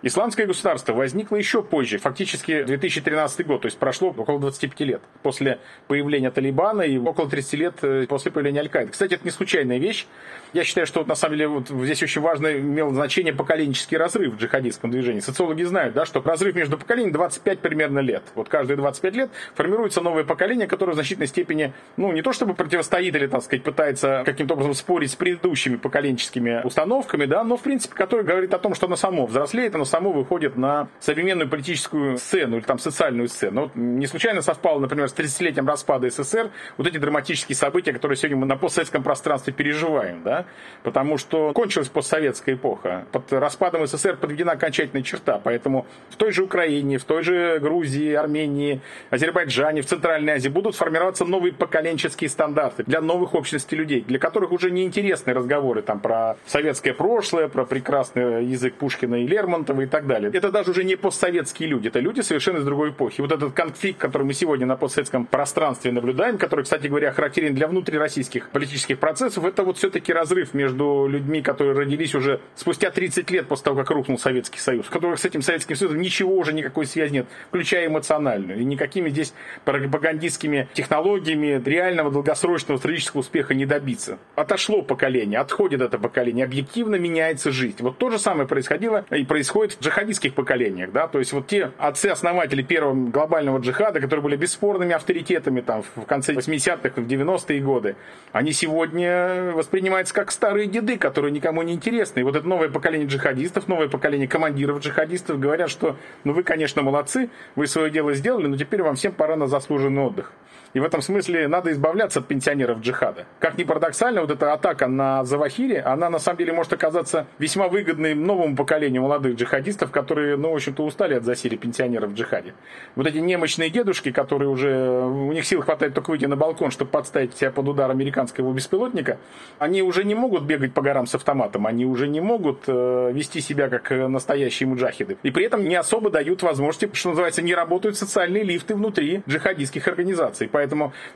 [0.05, 5.61] Исламское государство возникло еще позже, фактически 2013 год, то есть прошло около 25 лет после
[5.87, 8.91] появления Талибана и около 30 лет э, после появления Аль-Каиды.
[8.91, 10.07] Кстати, это не случайная вещь.
[10.53, 14.35] Я считаю, что вот, на самом деле вот здесь очень важно имел значение поколенческий разрыв
[14.35, 15.21] в джихадистском движении.
[15.21, 18.23] Социологи знают, да, что разрыв между поколениями 25 примерно лет.
[18.35, 22.55] Вот каждые 25 лет формируется новое поколение, которое в значительной степени, ну, не то чтобы
[22.55, 27.63] противостоит или, так сказать, пытается каким-то образом спорить с предыдущими поколенческими установками, да, но, в
[27.63, 32.19] принципе, которое говорит о том, что оно само взрослеет, оно само выходит на современную политическую
[32.19, 33.63] сцену или там социальную сцену.
[33.63, 38.37] Вот не случайно совпало, например, с 30-летием распада СССР вот эти драматические события, которые сегодня
[38.37, 40.42] мы на постсоветском пространстве переживаем, да,
[40.83, 43.07] потому что кончилась постсоветская эпоха.
[43.13, 48.13] Под распадом СССР подведена окончательная черта, поэтому в той же Украине, в той же Грузии,
[48.13, 54.19] Армении, Азербайджане, в Центральной Азии будут формироваться новые поколенческие стандарты для новых общностей людей, для
[54.19, 59.83] которых уже не интересны разговоры там про советское прошлое, про прекрасный язык Пушкина и Лермонтова
[59.83, 60.31] и так далее.
[60.33, 63.21] Это даже уже не постсоветские люди, это люди совершенно из другой эпохи.
[63.21, 67.69] Вот этот конфликт, который мы сегодня на постсоветском пространстве наблюдаем, который, кстати говоря, характерен для
[67.69, 73.49] внутрироссийских политических процессов, это вот все-таки разрыв между людьми, которые родились уже спустя 30 лет
[73.49, 76.87] после того, как рухнул Советский Союз, у которых с этим Советским Союзом ничего уже никакой
[76.87, 78.61] связи нет, включая эмоциональную.
[78.61, 84.19] И никакими здесь пропагандистскими технологиями реального долгосрочного стратегического успеха не добиться.
[84.35, 87.77] Отошло поколение, отходит это поколение, объективно меняется жизнь.
[87.81, 90.93] Вот то же самое происходило и происходит в джихадистских поколениях.
[90.93, 91.09] Да?
[91.09, 96.33] То есть вот те отцы-основатели первого глобального джихада, которые были бесспорными авторитетами там, в конце
[96.33, 97.97] 80-х, в 90-е годы,
[98.33, 102.21] они сегодня воспринимаются как старые деды, которые никому не интересны.
[102.21, 106.83] И вот это новое поколение джихадистов, новое поколение командиров джихадистов говорят, что ну вы, конечно,
[106.83, 110.33] молодцы, вы свое дело сделали, но теперь вам всем пора на заслуженный отдых.
[110.75, 113.27] И в этом смысле надо избавляться от пенсионеров джихада.
[113.39, 117.69] Как ни парадоксально, вот эта атака на Завахире, она на самом деле может оказаться весьма
[117.69, 122.55] выгодной новому поколению молодых джихадистов которые, ну, в общем-то, устали от засилия пенсионеров в джихаде.
[122.97, 126.91] Вот эти немощные дедушки, которые уже, у них сил хватает только выйти на балкон, чтобы
[126.91, 129.19] подставить себя под удар американского беспилотника,
[129.59, 133.41] они уже не могут бегать по горам с автоматом, они уже не могут э, вести
[133.41, 135.19] себя как настоящие муджахиды.
[135.23, 139.87] И при этом не особо дают возможности, что называется, не работают социальные лифты внутри джихадистских
[139.87, 140.49] организаций.
[140.51, 140.62] Поэтому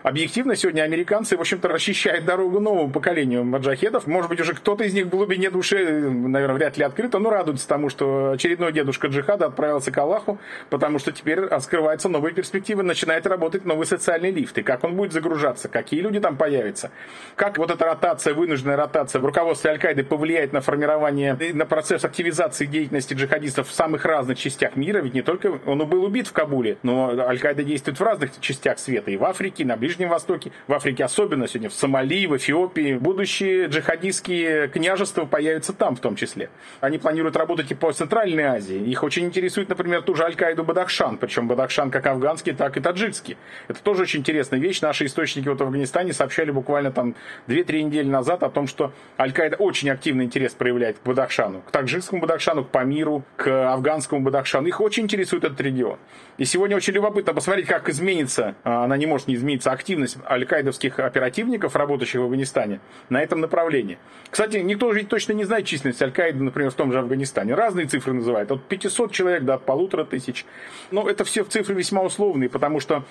[0.03, 4.07] объективно сегодня американцы, в общем-то, расчищают дорогу новому поколению маджахедов.
[4.07, 7.69] Может быть, уже кто-то из них в глубине души, наверное, вряд ли открыто, но радуется
[7.69, 10.39] тому, что очередной дедушка джихада отправился к Аллаху,
[10.71, 14.59] потому что теперь открываются новые перспективы, начинает работать новый социальный лифт.
[14.59, 16.91] И как он будет загружаться, какие люди там появятся,
[17.35, 22.67] как вот эта ротация, вынужденная ротация в руководстве Аль-Каиды повлияет на формирование, на процесс активизации
[22.67, 26.79] деятельности джихадистов в самых разных частях мира, ведь не только он был убит в Кабуле,
[26.83, 31.05] но Аль-Каида действует в разных частях света, и в Африке, на Ближнем Востоке, в Африке
[31.05, 32.95] особенно сегодня, в Сомали, в Эфиопии.
[32.95, 36.49] Будущие джихадистские княжества появятся там в том числе.
[36.81, 38.79] Они планируют работать и по Центральной Азии.
[38.79, 43.37] Их очень интересует, например, ту же Аль-Каиду Бадахшан, причем Бадахшан как афганский, так и таджикский.
[43.69, 44.81] Это тоже очень интересная вещь.
[44.81, 47.15] Наши источники вот в Афганистане сообщали буквально там
[47.47, 52.23] 2-3 недели назад о том, что Аль-Каида очень активный интерес проявляет к Бадахшану, к таджикскому
[52.23, 54.67] Бадахшану, к Памиру, к афганскому Бадахшану.
[54.67, 55.99] Их очень интересует этот регион.
[56.39, 60.99] И сегодня очень любопытно посмотреть, как изменится, а, она не может не измениться, активность аль-каидовских
[60.99, 63.99] оперативников, работающих в Афганистане, на этом направлении.
[64.31, 67.55] Кстати, никто же точно не знает численность аль-Каиды, например, в том же Афганистане.
[67.55, 68.51] Разные цифры называют.
[68.51, 70.45] От 500 человек до полутора тысяч.
[70.91, 73.05] Но это все цифры весьма условные, потому что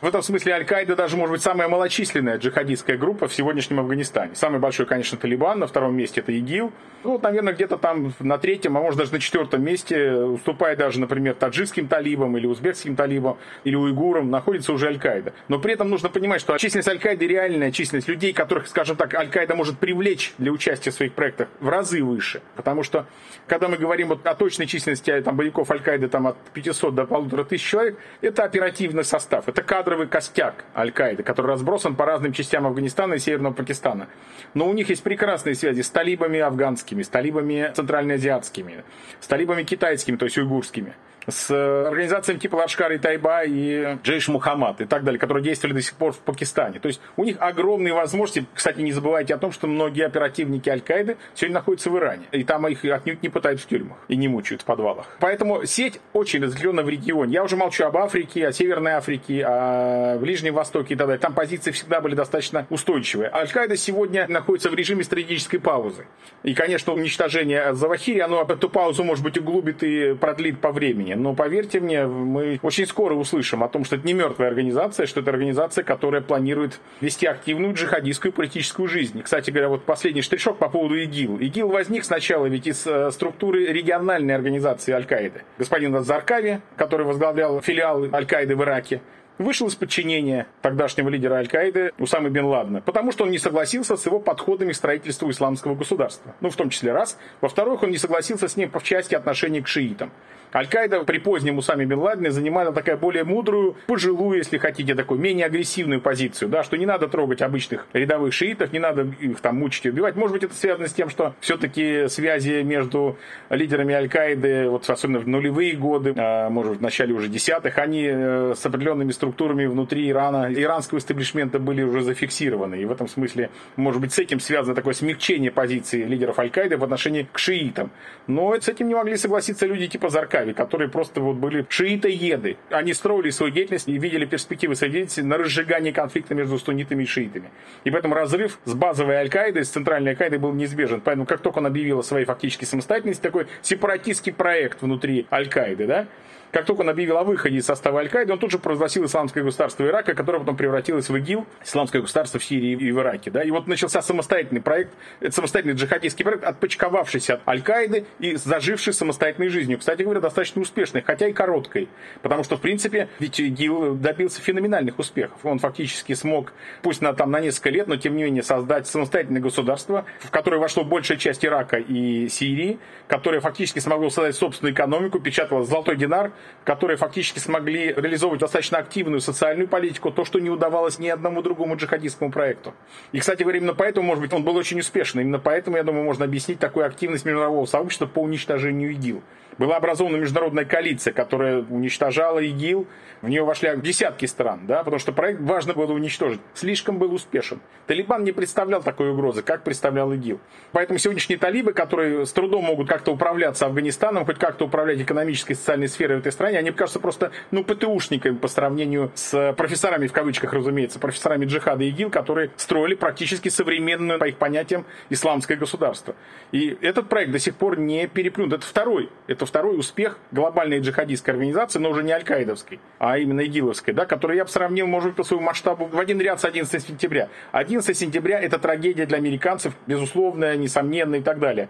[0.00, 4.34] в этом смысле Аль-Каида даже может быть самая малочисленная джихадистская группа в сегодняшнем Афганистане.
[4.34, 6.72] Самый большой, конечно, Талибан, на втором месте это ИГИЛ.
[7.02, 11.00] Ну, вот, наверное, где-то там на третьем, а может даже на четвертом месте, уступая даже,
[11.00, 15.32] например, таджикским талибам или узбекским талибам или уйгурам, находится уже Аль-Каида.
[15.48, 19.54] Но при этом нужно понимать, что численность Аль-Каиды, реальная численность людей, которых, скажем так, Аль-Каида
[19.54, 22.42] может привлечь для участия в своих проектах, в разы выше.
[22.54, 23.06] Потому что,
[23.46, 27.44] когда мы говорим вот о точной численности там, боевиков Аль-Каиды там, от 500 до полутора
[27.44, 32.64] тысяч человек, это оперативный состав, это кадры кадровый костяк Аль-Каиды, который разбросан по разным частям
[32.64, 34.06] Афганистана и Северного Пакистана.
[34.54, 38.84] Но у них есть прекрасные связи с талибами афганскими, с талибами центральноазиатскими,
[39.18, 40.94] с талибами китайскими, то есть уйгурскими
[41.26, 41.50] с
[41.86, 45.94] организациями типа Лашкар и Тайба и Джейш Мухаммад и так далее, которые действовали до сих
[45.94, 46.80] пор в Пакистане.
[46.80, 48.46] То есть у них огромные возможности.
[48.54, 52.24] Кстати, не забывайте о том, что многие оперативники Аль-Каиды сегодня находятся в Иране.
[52.32, 55.06] И там их отнюдь не пытают в тюрьмах и не мучают в подвалах.
[55.20, 57.34] Поэтому сеть очень разделена в регионе.
[57.34, 61.20] Я уже молчу об Африке, о Северной Африке, о Ближнем Востоке и так далее.
[61.20, 63.30] Там позиции всегда были достаточно устойчивые.
[63.32, 66.06] Аль-Каида сегодня находится в режиме стратегической паузы.
[66.42, 71.34] И, конечно, уничтожение Завахири, оно эту паузу, может быть, углубит и продлит по времени но
[71.34, 75.30] поверьте мне, мы очень скоро услышим о том, что это не мертвая организация, что это
[75.30, 79.22] организация, которая планирует вести активную джихадистскую политическую жизнь.
[79.22, 81.38] Кстати говоря, вот последний штришок по поводу ИГИЛ.
[81.38, 85.42] ИГИЛ возник сначала ведь из э, структуры региональной организации Аль-Каиды.
[85.58, 89.00] Господин Заркави, который возглавлял филиал Аль-Каиды в Ираке,
[89.40, 94.04] вышел из подчинения тогдашнего лидера Аль-Каиды Усамы бен Ладена, потому что он не согласился с
[94.04, 96.34] его подходами к строительству исламского государства.
[96.40, 97.18] Ну, в том числе раз.
[97.40, 100.12] Во-вторых, он не согласился с ним в части отношений к шиитам.
[100.52, 105.46] Аль-Каида при позднем Усаме бен Ладене занимала такая более мудрую, пожилую, если хотите, такую менее
[105.46, 109.86] агрессивную позицию, да, что не надо трогать обычных рядовых шиитов, не надо их там мучить
[109.86, 110.16] и убивать.
[110.16, 113.16] Может быть, это связано с тем, что все-таки связи между
[113.48, 118.54] лидерами Аль-Каиды, вот особенно в нулевые годы, а, может в начале уже десятых, они э,
[118.56, 122.76] с определенными структурами внутри Ирана, иранского истеблишмента были уже зафиксированы.
[122.76, 126.84] И в этом смысле, может быть, с этим связано такое смягчение позиции лидеров Аль-Каиды в
[126.84, 127.90] отношении к шиитам.
[128.26, 132.56] Но с этим не могли согласиться люди типа Зарка Аравии, которые просто вот были шиитоеды.
[132.70, 137.06] Они строили свою деятельность и видели перспективы своей деятельности на разжигании конфликта между суннитами и
[137.06, 137.50] шиитами.
[137.84, 141.00] И поэтому разрыв с базовой Аль-Каидой, с центральной Аль-Каидой был неизбежен.
[141.00, 146.06] Поэтому как только он объявил о своей фактически самостоятельности, такой сепаратистский проект внутри Аль-Каиды, да,
[146.52, 149.84] как только он объявил о выходе из состава Аль-Каиды, он тут же провозгласил исламское государство
[149.84, 153.30] Ирака, которое потом превратилось в ИГИЛ, исламское государство в Сирии и в Ираке.
[153.30, 153.42] Да?
[153.42, 154.92] И вот начался самостоятельный проект,
[155.30, 159.78] самостоятельный джихадистский проект, отпочковавшийся от Аль-Каиды и заживший самостоятельной жизнью.
[159.78, 161.88] Кстати говоря, достаточно успешной, хотя и короткой.
[162.22, 165.38] Потому что, в принципе, ведь ИГИЛ добился феноменальных успехов.
[165.44, 169.40] Он фактически смог, пусть на, там, на несколько лет, но тем не менее создать самостоятельное
[169.40, 175.20] государство, в которое вошло большая часть Ирака и Сирии, которое фактически смогло создать собственную экономику,
[175.20, 176.32] печатало золотой динар,
[176.64, 181.76] которые фактически смогли реализовывать достаточно активную социальную политику, то, что не удавалось ни одному другому
[181.76, 182.74] джихадистскому проекту.
[183.12, 185.22] И, кстати говоря, именно поэтому, может быть, он был очень успешный.
[185.22, 189.22] Именно поэтому, я думаю, можно объяснить такую активность мирового сообщества по уничтожению ИГИЛ.
[189.60, 192.86] Была образована международная коалиция, которая уничтожала ИГИЛ.
[193.20, 196.40] В нее вошли десятки стран, да, потому что проект важно было уничтожить.
[196.54, 197.60] Слишком был успешен.
[197.86, 200.40] Талибан не представлял такой угрозы, как представлял ИГИЛ.
[200.72, 205.54] Поэтому сегодняшние талибы, которые с трудом могут как-то управляться Афганистаном, хоть как-то управлять экономической и
[205.54, 210.12] социальной сферой в этой стране, они кажутся просто, ну, ПТУшниками по сравнению с профессорами, в
[210.14, 216.14] кавычках, разумеется, профессорами джихада ИГИЛ, которые строили практически современное, по их понятиям, исламское государство.
[216.50, 218.54] И этот проект до сих пор не переплюнут.
[218.54, 219.10] Это второй.
[219.26, 224.36] Это второй успех глобальной джихадистской организации, но уже не аль-Каидовской, а именно ИГИЛовской, да, которую
[224.36, 227.28] я бы сравнил, может быть, по своему масштабу в один ряд с 11 сентября.
[227.52, 231.68] 11 сентября– это трагедия для американцев, безусловная, несомненная и так далее.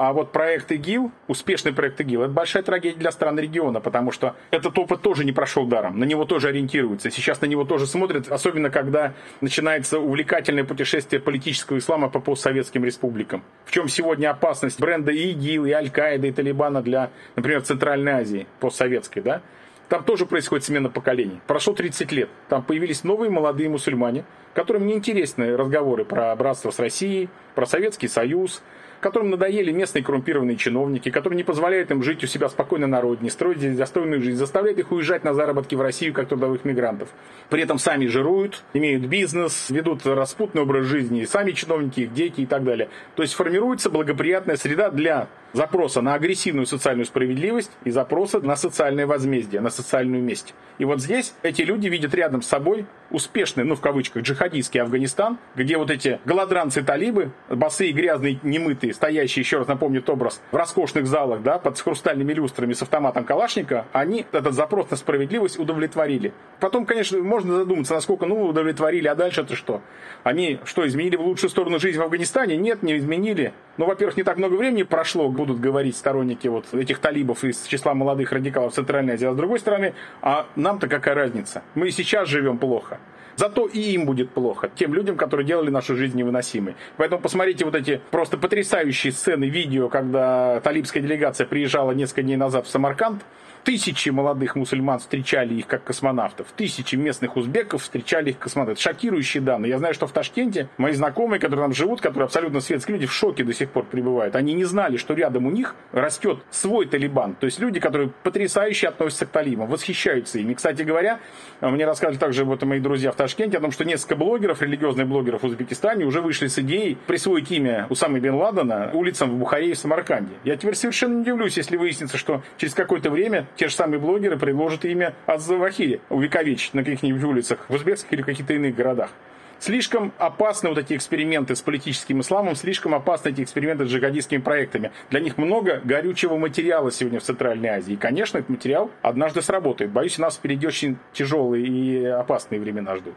[0.00, 4.36] А вот проект ИГИЛ, успешный проект ИГИЛ, это большая трагедия для стран региона, потому что
[4.52, 5.98] этот опыт тоже не прошел даром.
[5.98, 7.10] На него тоже ориентируются.
[7.10, 13.42] Сейчас на него тоже смотрят, особенно когда начинается увлекательное путешествие политического ислама по постсоветским республикам.
[13.64, 18.46] В чем сегодня опасность бренда и ИГИЛ, и Аль-Каида, и Талибана для, например, Центральной Азии,
[18.60, 19.42] постсоветской, да?
[19.88, 21.40] Там тоже происходит смена поколений.
[21.48, 22.28] Прошло 30 лет.
[22.48, 24.24] Там появились новые молодые мусульмане,
[24.54, 28.62] которым неинтересны разговоры про братство с Россией, про Советский Союз,
[29.00, 33.30] которым надоели местные коррумпированные чиновники, которые не позволяют им жить у себя спокойно на родине,
[33.30, 37.08] строить здесь достойную жизнь, заставляют их уезжать на заработки в Россию как трудовых мигрантов.
[37.50, 42.42] При этом сами жируют, имеют бизнес, ведут распутный образ жизни, и сами чиновники, их дети
[42.42, 42.88] и так далее.
[43.16, 49.06] То есть формируется благоприятная среда для запроса на агрессивную социальную справедливость и запроса на социальное
[49.06, 50.54] возмездие, на социальную месть.
[50.78, 55.38] И вот здесь эти люди видят рядом с собой успешный, ну в кавычках, джихадистский Афганистан,
[55.56, 61.42] где вот эти голодранцы-талибы, босые, грязные, немытые, стоящие, еще раз напомню, образ, в роскошных залах,
[61.42, 66.32] да, под хрустальными люстрами с автоматом Калашника, они этот запрос на справедливость удовлетворили.
[66.60, 69.80] Потом, конечно, можно задуматься, насколько, ну, удовлетворили, а дальше это что?
[70.24, 72.56] Они что, изменили в лучшую сторону жизнь в Афганистане?
[72.56, 73.52] Нет, не изменили.
[73.76, 77.94] Ну, во-первых, не так много времени прошло, будут говорить сторонники вот этих талибов из числа
[77.94, 79.26] молодых радикалов Центральной Азии.
[79.26, 81.62] А с другой стороны, а нам-то какая разница?
[81.74, 82.98] Мы сейчас живем плохо.
[83.38, 86.74] Зато и им будет плохо, тем людям, которые делали нашу жизнь невыносимой.
[86.96, 92.66] Поэтому посмотрите вот эти просто потрясающие сцены, видео, когда талибская делегация приезжала несколько дней назад
[92.66, 93.22] в Самарканд,
[93.68, 96.46] Тысячи молодых мусульман встречали их как космонавтов.
[96.56, 98.82] Тысячи местных узбеков встречали их космонавтов.
[98.82, 99.68] Шокирующие данные.
[99.68, 103.12] Я знаю, что в Ташкенте мои знакомые, которые там живут, которые абсолютно светские люди, в
[103.12, 104.36] шоке до сих пор пребывают.
[104.36, 107.34] Они не знали, что рядом у них растет свой Талибан.
[107.34, 110.54] То есть люди, которые потрясающе относятся к талибам, восхищаются ими.
[110.54, 111.20] Кстати говоря,
[111.60, 115.42] мне рассказывали также вот мои друзья в Ташкенте о том, что несколько блогеров, религиозных блогеров
[115.42, 119.74] в Узбекистане уже вышли с идеей присвоить имя Усамы бен Ладена улицам в Бухаре и
[119.74, 120.32] в Самарканде.
[120.44, 124.38] Я теперь совершенно не удивлюсь, если выяснится, что через какое-то время те же самые блогеры
[124.38, 129.10] предложат имя Аззавахири увековечить на каких-нибудь улицах в узбекских или каких-то иных городах.
[129.58, 134.92] Слишком опасны вот эти эксперименты с политическим исламом, слишком опасны эти эксперименты с джихадистскими проектами.
[135.10, 137.94] Для них много горючего материала сегодня в Центральной Азии.
[137.94, 139.90] И, конечно, этот материал однажды сработает.
[139.90, 143.16] Боюсь, нас впереди очень тяжелые и опасные времена ждут.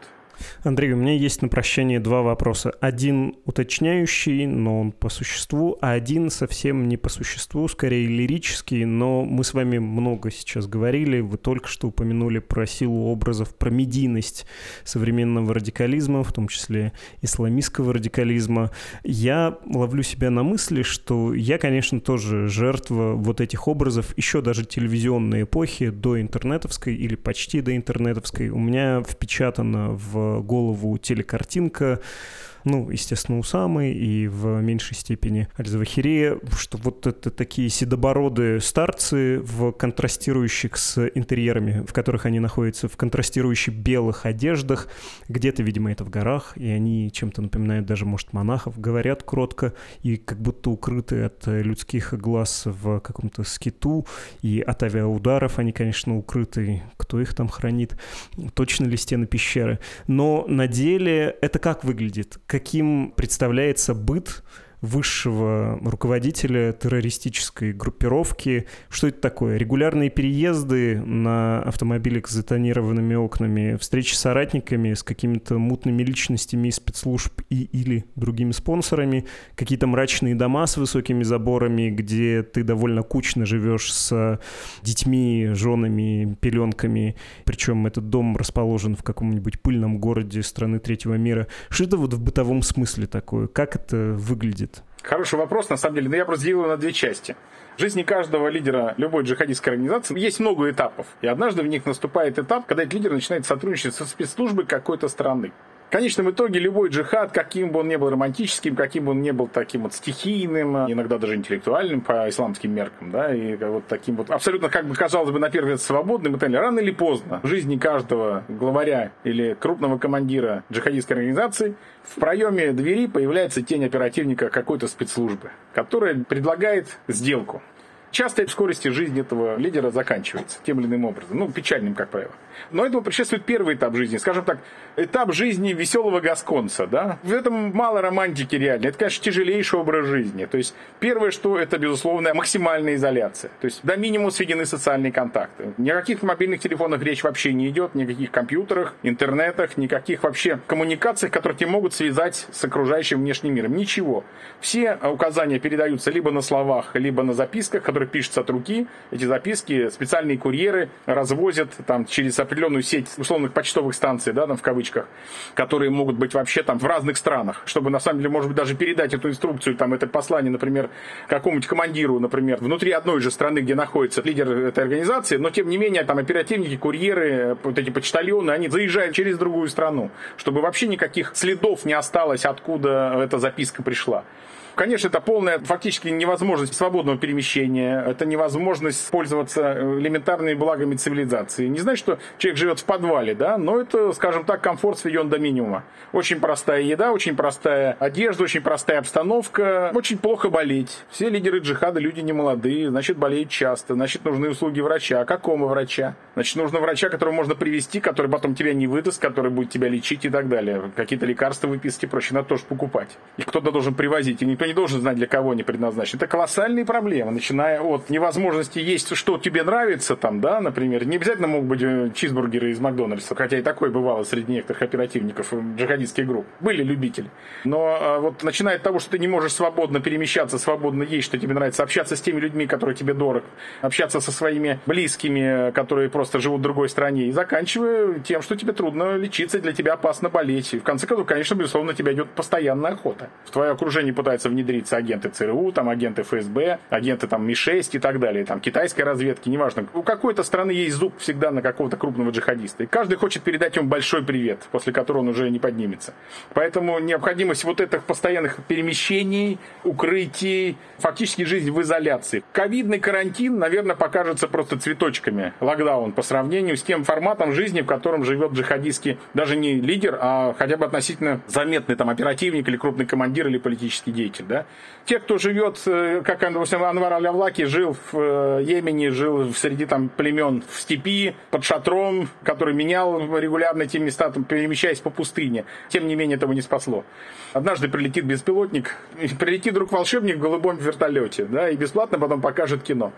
[0.62, 2.72] Андрей, у меня есть на прощание два вопроса.
[2.80, 9.24] Один уточняющий, но он по существу, а один совсем не по существу, скорее лирический, но
[9.24, 14.46] мы с вами много сейчас говорили, вы только что упомянули про силу образов, про медийность
[14.84, 18.70] современного радикализма, в том числе исламистского радикализма.
[19.04, 24.64] Я ловлю себя на мысли, что я, конечно, тоже жертва вот этих образов, еще даже
[24.64, 28.48] телевизионной эпохи, до интернетовской или почти до интернетовской.
[28.48, 31.98] У меня впечатано в голову телекартинка
[32.64, 39.40] ну, естественно, у Самы и в меньшей степени Альзавахирея, что вот это такие седобородые старцы
[39.40, 44.88] в контрастирующих с интерьерами, в которых они находятся, в контрастирующих белых одеждах,
[45.28, 50.16] где-то, видимо, это в горах, и они чем-то напоминают даже, может, монахов, говорят кротко и
[50.16, 54.06] как будто укрыты от людских глаз в каком-то скиту,
[54.42, 57.96] и от авиаударов они, конечно, укрыты, кто их там хранит,
[58.54, 59.78] точно ли стены пещеры.
[60.06, 62.38] Но на деле это как выглядит?
[62.52, 64.44] Каким представляется быт
[64.82, 68.66] высшего руководителя террористической группировки.
[68.90, 69.56] Что это такое?
[69.56, 76.76] Регулярные переезды на автомобилях с затонированными окнами, встречи с соратниками, с какими-то мутными личностями из
[76.76, 79.24] спецслужб и или другими спонсорами,
[79.54, 84.40] какие-то мрачные дома с высокими заборами, где ты довольно кучно живешь с
[84.82, 87.14] детьми, женами, пеленками,
[87.44, 91.46] причем этот дом расположен в каком-нибудь пыльном городе страны третьего мира.
[91.68, 93.46] Что это вот в бытовом смысле такое?
[93.46, 94.71] Как это выглядит?
[95.02, 97.36] Хороший вопрос, на самом деле, но я просто делаю на две части.
[97.76, 101.06] В жизни каждого лидера любой джихадистской организации есть много этапов.
[101.22, 105.52] И однажды в них наступает этап, когда этот лидер начинает сотрудничать со спецслужбой какой-то страны.
[105.92, 109.30] В конечном итоге любой джихад, каким бы он ни был романтическим, каким бы он ни
[109.30, 114.30] был таким вот стихийным, иногда даже интеллектуальным по исламским меркам, да, и вот таким вот
[114.30, 117.76] абсолютно, как бы казалось бы, на первый взгляд свободным, это рано или поздно в жизни
[117.76, 121.74] каждого главаря или крупного командира джихадистской организации
[122.04, 127.60] в проеме двери появляется тень оперативника какой-то спецслужбы, которая предлагает сделку.
[128.12, 132.32] Часто скорости жизни этого лидера заканчивается тем или иным образом, ну, печальным, как правило.
[132.70, 134.58] Но этому предшествует первый этап жизни, скажем так,
[134.96, 137.18] этап жизни веселого гасконца, да.
[137.22, 140.44] В этом мало романтики реально, это, конечно, тяжелейший образ жизни.
[140.44, 143.50] То есть, первое, что это, безусловно, максимальная изоляция.
[143.60, 145.72] То есть, до минимума сведены социальные контакты.
[145.78, 150.22] Ни о каких мобильных телефонах речь вообще не идет, ни о каких компьютерах, интернетах, никаких
[150.22, 153.74] вообще коммуникациях, которые тебе могут связать с окружающим внешним миром.
[153.74, 154.24] Ничего.
[154.60, 158.86] Все указания передаются либо на словах, либо на записках, которые пишутся от руки.
[159.10, 164.62] Эти записки специальные курьеры развозят там через определенную сеть условных почтовых станций, да, там в
[164.62, 165.06] кавычках,
[165.54, 168.74] которые могут быть вообще там в разных странах, чтобы на самом деле, может быть, даже
[168.74, 170.90] передать эту инструкцию, там, это послание, например,
[171.28, 175.78] какому-нибудь командиру, например, внутри одной же страны, где находится лидер этой организации, но тем не
[175.78, 181.32] менее там оперативники, курьеры, вот эти почтальоны, они заезжают через другую страну, чтобы вообще никаких
[181.34, 184.24] следов не осталось, откуда эта записка пришла.
[184.74, 191.66] Конечно, это полная фактически невозможность свободного перемещения, это невозможность пользоваться элементарными благами цивилизации.
[191.66, 195.38] Не знаю, что человек живет в подвале, да, но это, скажем так, комфорт сведен до
[195.38, 195.84] минимума.
[196.12, 201.04] Очень простая еда, очень простая одежда, очень простая обстановка, очень плохо болеть.
[201.10, 205.24] Все лидеры джихада люди не молодые, значит, болеют часто, значит, нужны услуги врача.
[205.24, 206.14] Какого врача?
[206.34, 210.24] Значит, нужно врача, которого можно привести, который потом тебя не выдаст, который будет тебя лечить
[210.24, 210.90] и так далее.
[210.96, 213.08] Какие-то лекарства выписать и прочее, надо тоже покупать.
[213.36, 216.18] И кто-то должен привозить, и никто не должен знать, для кого они предназначены.
[216.18, 221.04] Это колоссальные проблемы, начиная от невозможности есть, что тебе нравится, там, да, например.
[221.06, 225.52] Не обязательно могут быть э, чизбургеры из Макдональдса, хотя и такое бывало среди некоторых оперативников
[225.76, 226.46] джихадистских групп.
[226.60, 227.30] Были любители.
[227.64, 231.38] Но а, вот начиная от того, что ты не можешь свободно перемещаться, свободно есть, что
[231.38, 233.44] тебе нравится, общаться с теми людьми, которые тебе дорог,
[233.80, 238.72] общаться со своими близкими, которые просто живут в другой стране, и заканчивая тем, что тебе
[238.72, 240.74] трудно лечиться, для тебя опасно болеть.
[240.74, 243.28] И в конце концов, конечно, безусловно, тебя идет постоянная охота.
[243.44, 248.20] В твое окружение пытаются внедриться агенты ЦРУ, там агенты ФСБ, агенты там Ми-6 и так
[248.20, 249.86] далее, там китайской разведки, неважно.
[249.94, 252.84] У какой-то страны есть зуб всегда на какого-то крупного джихадиста.
[252.84, 256.14] И каждый хочет передать ему большой привет, после которого он уже не поднимется.
[256.54, 262.44] Поэтому необходимость вот этих постоянных перемещений, укрытий, фактически жизнь в изоляции.
[262.52, 265.52] Ковидный карантин, наверное, покажется просто цветочками.
[265.60, 270.54] Локдаун по сравнению с тем форматом жизни, в котором живет джихадистский, даже не лидер, а
[270.58, 274.41] хотя бы относительно заметный там оперативник или крупный командир или политический деятель.
[274.46, 274.66] Да?
[275.04, 280.62] Те, кто живет, э, как Анвар Алявлаки, жил в э, Йемене, жил среди там племен
[280.68, 285.64] в степи, под шатром, который менял регулярно те места, там, перемещаясь по пустыне.
[285.88, 287.04] Тем не менее, этого не спасло.
[287.52, 288.96] Однажды прилетит беспилотник,
[289.38, 293.12] прилетит друг волшебник в голубом вертолете, да, и бесплатно потом покажет кино.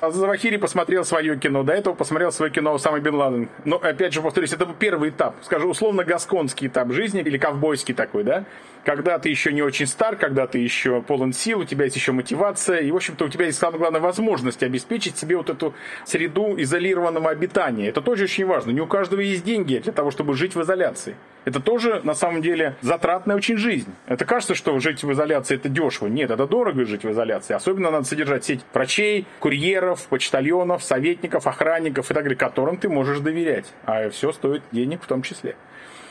[0.00, 3.48] А Завахири посмотрел свое кино, до этого посмотрел свое кино Усама Бен Ладен.
[3.64, 8.24] Но, опять же, повторюсь, это первый этап, скажу, условно гасконский этап жизни или ковбойский такой,
[8.24, 8.44] да,
[8.84, 12.12] когда ты еще не очень стар, когда ты еще полон сил, у тебя есть еще
[12.12, 16.54] мотивация, и, в общем-то, у тебя есть, самое главное, возможность обеспечить себе вот эту среду
[16.60, 17.88] изолированного обитания.
[17.88, 18.72] Это тоже очень важно.
[18.72, 21.16] Не у каждого есть деньги для того, чтобы жить в изоляции.
[21.46, 23.92] Это тоже, на самом деле, затратная очень жизнь.
[24.06, 26.08] Это кажется, что жить в изоляции это дешево.
[26.08, 27.54] Нет, это дорого жить в изоляции.
[27.54, 33.20] Особенно надо содержать сеть врачей, курьеров, почтальонов, советников, охранников и так далее, которым ты можешь
[33.20, 33.66] доверять.
[33.84, 35.54] А все стоит денег в том числе.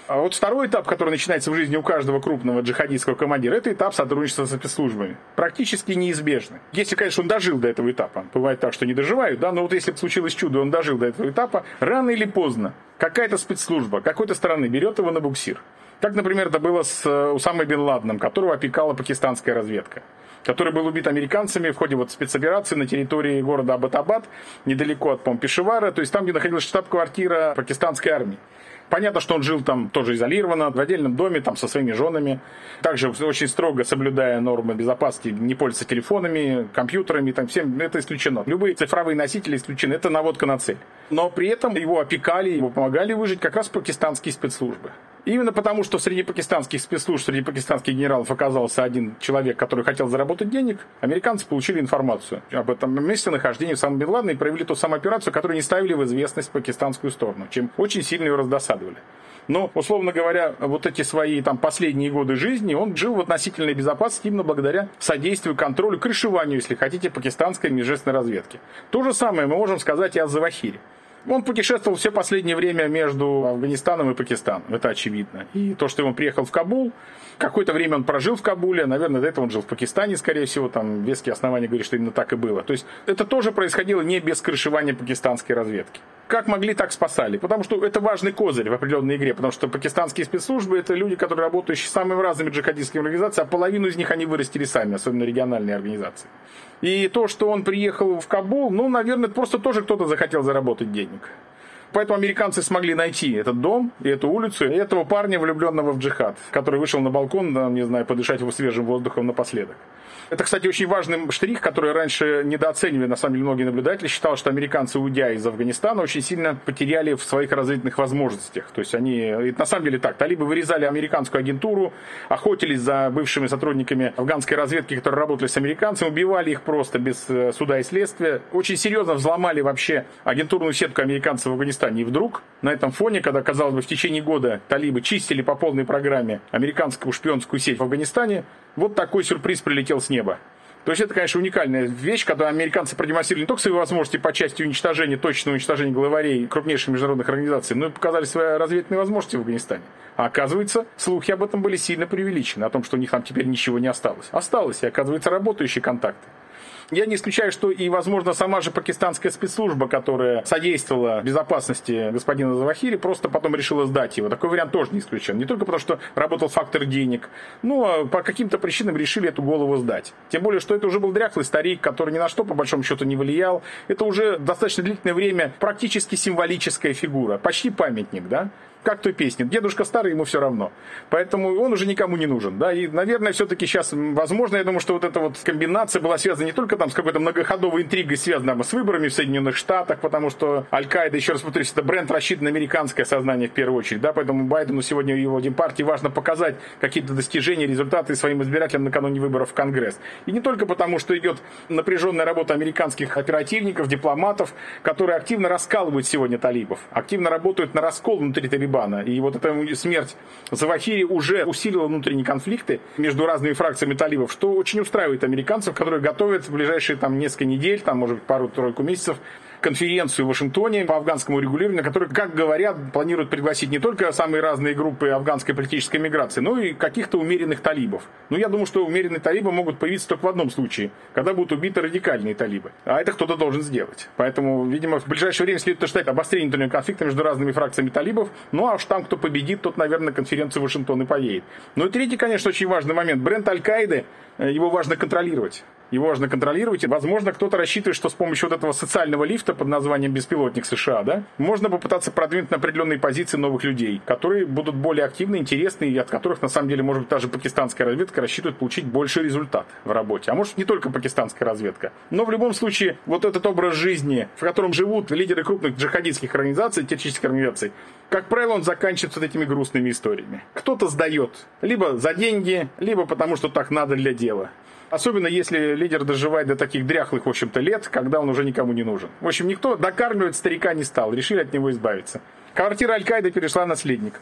[0.08, 3.96] А вот второй этап, который начинается в жизни у каждого крупного джихадистского командира, это этап
[3.96, 5.18] сотрудничества со спецслужбами.
[5.36, 6.60] Практически неизбежный.
[6.74, 8.24] Если, конечно, он дожил до этого этапа.
[8.32, 11.28] Бывает так, что не доживают, да, но вот если случилось чудо, он дожил до этого
[11.28, 15.60] этапа, рано или поздно какая-то спецслужба какой-то страны берет его на буксир.
[16.02, 20.04] Как, например, это было с э, Усамой Бен Ладеном, которого опекала пакистанская разведка
[20.46, 24.26] который был убит американцами в ходе вот спецоперации на территории города Абатабад,
[24.66, 28.38] недалеко от Помпешевара, то есть там, где находилась штаб-квартира пакистанской армии.
[28.90, 32.40] Понятно, что он жил там тоже изолированно, в отдельном доме, там со своими женами.
[32.82, 38.44] Также очень строго соблюдая нормы безопасности, не пользоваться телефонами, компьютерами, там всем это исключено.
[38.46, 39.94] Любые цифровые носители исключены.
[39.94, 40.78] Это наводка на цель.
[41.10, 44.92] Но при этом его опекали, его помогали выжить как раз пакистанские спецслужбы.
[45.26, 50.52] Именно потому, что среди пакистанских спецслужб, среди пакистанских генералов оказался один человек, который хотел заработать
[50.52, 55.00] денег, американцы получили информацию об этом месте нахождения Сама Бен Ладена и провели ту самую
[55.00, 58.98] операцию, которую не ставили в известность пакистанскую сторону, чем очень сильно ее раздосадовали.
[59.48, 64.28] Но, условно говоря, вот эти свои там последние годы жизни он жил в относительной безопасности
[64.28, 68.60] именно благодаря содействию, контролю, крышеванию, если хотите, пакистанской международной разведки.
[68.92, 70.80] То же самое мы можем сказать и о Завахире.
[71.28, 75.46] Он путешествовал все последнее время между Афганистаном и Пакистаном, это очевидно.
[75.54, 76.92] И то, что он приехал в Кабул,
[77.38, 80.70] какое-то время он прожил в Кабуле, наверное, до этого он жил в Пакистане, скорее всего,
[80.70, 82.62] там веские основания говорят, что именно так и было.
[82.62, 86.00] То есть это тоже происходило не без крышевания пакистанской разведки.
[86.28, 87.38] Как могли, так спасали.
[87.38, 89.36] Потому что это важный козырь в определенной игре.
[89.36, 93.88] Потому что пакистанские спецслужбы это люди, которые работают с самыми разными джихадистскими организациями, а половину
[93.88, 96.28] из них они вырастили сами, особенно региональные организации.
[96.82, 101.30] И то, что он приехал в Кабул, ну, наверное, просто тоже кто-то захотел заработать денег.
[101.92, 106.36] Поэтому американцы смогли найти этот дом и эту улицу, и этого парня, влюбленного в джихад,
[106.52, 109.78] который вышел на балкон, не знаю, подышать его свежим воздухом напоследок.
[110.30, 114.08] Это, кстати, очень важный штрих, который раньше недооценивали, на самом деле, многие наблюдатели.
[114.08, 118.66] Считал, что американцы, уйдя из Афганистана, очень сильно потеряли в своих разведывательных возможностях.
[118.74, 121.94] То есть они, на самом деле так, талибы вырезали американскую агентуру,
[122.28, 127.54] охотились за бывшими сотрудниками афганской разведки, которые работали с американцами, убивали их просто без э,
[127.54, 128.42] суда и следствия.
[128.52, 132.02] Очень серьезно взломали вообще агентурную сетку американцев в Афганистане.
[132.02, 135.86] И вдруг на этом фоне, когда, казалось бы, в течение года талибы чистили по полной
[135.86, 138.44] программе американскую шпионскую сеть в Афганистане,
[138.76, 140.40] вот такой сюрприз прилетел с неба.
[140.86, 144.62] То есть это, конечно, уникальная вещь, когда американцы продемонстрировали не только свои возможности по части
[144.62, 149.82] уничтожения, точного уничтожения главарей крупнейших международных организаций, но и показали свои разведывательные возможности в Афганистане.
[150.16, 153.48] А оказывается, слухи об этом были сильно преувеличены, о том, что у них там теперь
[153.48, 154.28] ничего не осталось.
[154.32, 156.28] Осталось, и оказывается, работающие контакты.
[156.92, 162.96] Я не исключаю, что и, возможно, сама же пакистанская спецслужба, которая содействовала безопасности господина Завахири,
[162.96, 164.30] просто потом решила сдать его.
[164.30, 165.38] Такой вариант тоже не исключен.
[165.38, 167.30] Не только потому, что работал фактор денег,
[167.64, 170.14] но по каким-то причинам решили эту голову сдать.
[170.30, 173.04] Тем более, что это уже был дряхлый старик, который ни на что, по большому счету,
[173.04, 173.64] не влиял.
[173.88, 178.50] Это уже достаточно длительное время практически символическая фигура, почти памятник, да?
[178.86, 179.46] Как той песне.
[179.46, 180.72] Дедушка старый, ему все равно.
[181.10, 182.60] Поэтому он уже никому не нужен.
[182.60, 182.72] Да?
[182.72, 186.52] И, наверное, все-таки сейчас, возможно, я думаю, что вот эта вот комбинация была связана не
[186.52, 191.18] только там с какой-то многоходовой интригой, связанной с выборами в Соединенных Штатах, потому что Аль-Каида,
[191.18, 194.02] еще раз повторюсь, это бренд рассчитан на американское сознание в первую очередь.
[194.02, 194.14] Да?
[194.14, 199.54] Поэтому Байдену сегодня его Демпартии важно показать какие-то достижения, результаты своим избирателям накануне выборов в
[199.54, 200.00] Конгресс.
[200.28, 206.38] И не только потому, что идет напряженная работа американских оперативников, дипломатов, которые активно раскалывают сегодня
[206.38, 209.02] талибов, активно работают на раскол внутри талибов Талибана.
[209.02, 210.16] И вот эта смерть
[210.52, 216.48] Завахири уже усилила внутренние конфликты между разными фракциями талибов, что очень устраивает американцев, которые готовят
[216.48, 219.18] в ближайшие там несколько недель, там, может быть, пару-тройку месяцев
[219.66, 224.42] конференцию в Вашингтоне по афганскому регулированию, на которой, как говорят, планируют пригласить не только самые
[224.42, 228.04] разные группы афганской политической миграции, но и каких-то умеренных талибов.
[228.30, 231.82] Но я думаю, что умеренные талибы могут появиться только в одном случае, когда будут убиты
[231.82, 232.74] радикальные талибы.
[232.86, 234.08] А это кто-то должен сделать.
[234.18, 238.30] Поэтому, видимо, в ближайшее время следует ожидать обострение внутреннего конфликта между разными фракциями талибов.
[238.52, 241.44] Ну а уж там, кто победит, тот, наверное, на конференцию в Вашингтон и поедет.
[241.76, 243.24] Ну и третий, конечно, очень важный момент.
[243.24, 244.06] Бренд Аль-Каиды,
[244.38, 246.84] э, его важно контролировать его важно контролировать.
[246.84, 251.04] И, возможно, кто-то рассчитывает, что с помощью вот этого социального лифта под названием «Беспилотник США»,
[251.04, 255.98] да, можно попытаться продвинуть на определенные позиции новых людей, которые будут более активны, интересны, и
[255.98, 259.92] от которых, на самом деле, может быть, даже пакистанская разведка рассчитывает получить больше результат в
[259.92, 260.32] работе.
[260.32, 261.92] А может, не только пакистанская разведка.
[262.10, 266.84] Но в любом случае, вот этот образ жизни, в котором живут лидеры крупных джихадистских организаций,
[266.84, 267.72] террористических организаций,
[268.10, 270.44] как правило, он заканчивается вот этими грустными историями.
[270.54, 271.32] Кто-то сдает,
[271.62, 274.50] либо за деньги, либо потому, что так надо для дела.
[274.90, 278.84] Особенно если лидер доживает до таких дряхлых, в общем-то, лет, когда он уже никому не
[278.84, 279.10] нужен.
[279.22, 282.22] В общем, никто докармливать старика не стал, решили от него избавиться.
[282.54, 284.14] Квартира Аль-Каиды перешла наследник.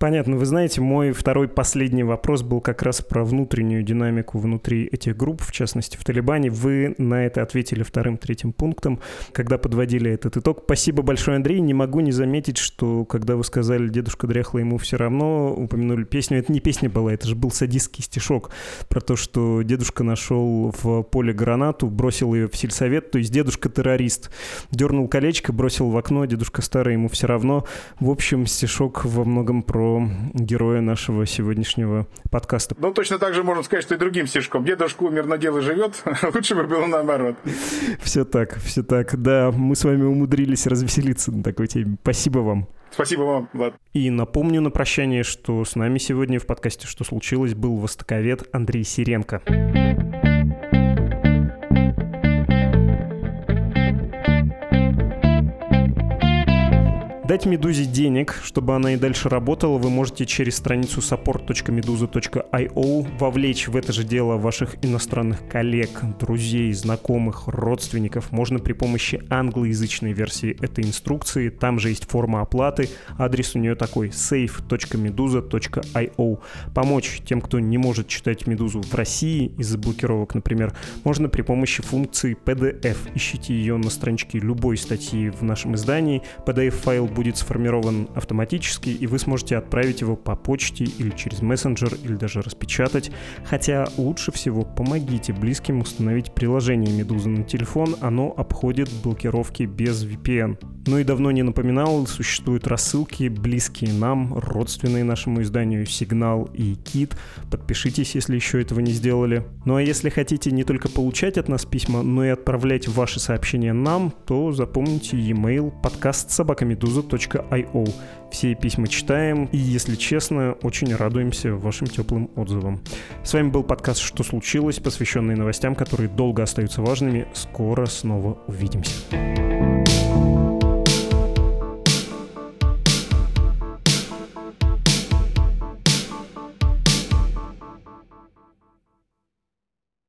[0.00, 0.36] Понятно.
[0.36, 5.42] Вы знаете, мой второй последний вопрос был как раз про внутреннюю динамику внутри этих групп,
[5.42, 6.48] в частности в Талибане.
[6.48, 8.98] Вы на это ответили вторым, третьим пунктом,
[9.32, 10.62] когда подводили этот итог.
[10.64, 11.60] Спасибо большое, Андрей.
[11.60, 16.38] Не могу не заметить, что когда вы сказали «Дедушка дряхлый, ему все равно», упомянули песню.
[16.38, 18.52] Это не песня была, это же был садистский стишок
[18.88, 23.68] про то, что дедушка нашел в поле гранату, бросил ее в сельсовет, то есть дедушка
[23.68, 24.30] террорист.
[24.70, 27.66] Дернул колечко, бросил в окно, дедушка старый, ему все равно.
[27.98, 29.89] В общем, стишок во многом про
[30.34, 32.74] героя нашего сегодняшнего подкаста.
[32.78, 34.64] Ну, точно так же можно сказать, что и другим стишком.
[34.64, 36.02] Дедушка умер, но дело живет.
[36.34, 37.36] Лучше бы было наоборот.
[38.00, 39.20] Все так, все так.
[39.20, 41.96] Да, мы с вами умудрились развеселиться на такой теме.
[42.02, 42.68] Спасибо вам.
[42.90, 43.74] Спасибо вам, Влад.
[43.92, 48.84] И напомню на прощание, что с нами сегодня в подкасте «Что случилось» был востоковед Андрей
[48.84, 49.42] Сиренко.
[57.30, 63.76] Дать Медузе денег, чтобы она и дальше работала, вы можете через страницу support.meduza.io вовлечь в
[63.76, 68.32] это же дело ваших иностранных коллег, друзей, знакомых, родственников.
[68.32, 71.50] Можно при помощи англоязычной версии этой инструкции.
[71.50, 72.88] Там же есть форма оплаты.
[73.16, 76.38] Адрес у нее такой safe.meduza.io.
[76.74, 80.74] Помочь тем, кто не может читать Медузу в России из-за блокировок, например,
[81.04, 82.96] можно при помощи функции PDF.
[83.14, 86.22] Ищите ее на страничке любой статьи в нашем издании.
[86.44, 92.14] PDF-файл будет сформирован автоматически, и вы сможете отправить его по почте или через мессенджер, или
[92.14, 93.10] даже распечатать.
[93.44, 100.58] Хотя лучше всего помогите близким установить приложение Медуза на телефон, оно обходит блокировки без VPN.
[100.90, 107.14] Ну и давно не напоминал, существуют рассылки, близкие нам, родственные нашему изданию «Сигнал» и «Кит».
[107.48, 109.46] Подпишитесь, если еще этого не сделали.
[109.64, 113.72] Ну а если хотите не только получать от нас письма, но и отправлять ваши сообщения
[113.72, 116.32] нам, то запомните e-mail подкаст.
[118.32, 122.80] Все письма читаем и, если честно, очень радуемся вашим теплым отзывам.
[123.22, 127.28] С вами был подкаст «Что случилось?», посвященный новостям, которые долго остаются важными.
[127.32, 128.90] Скоро снова увидимся.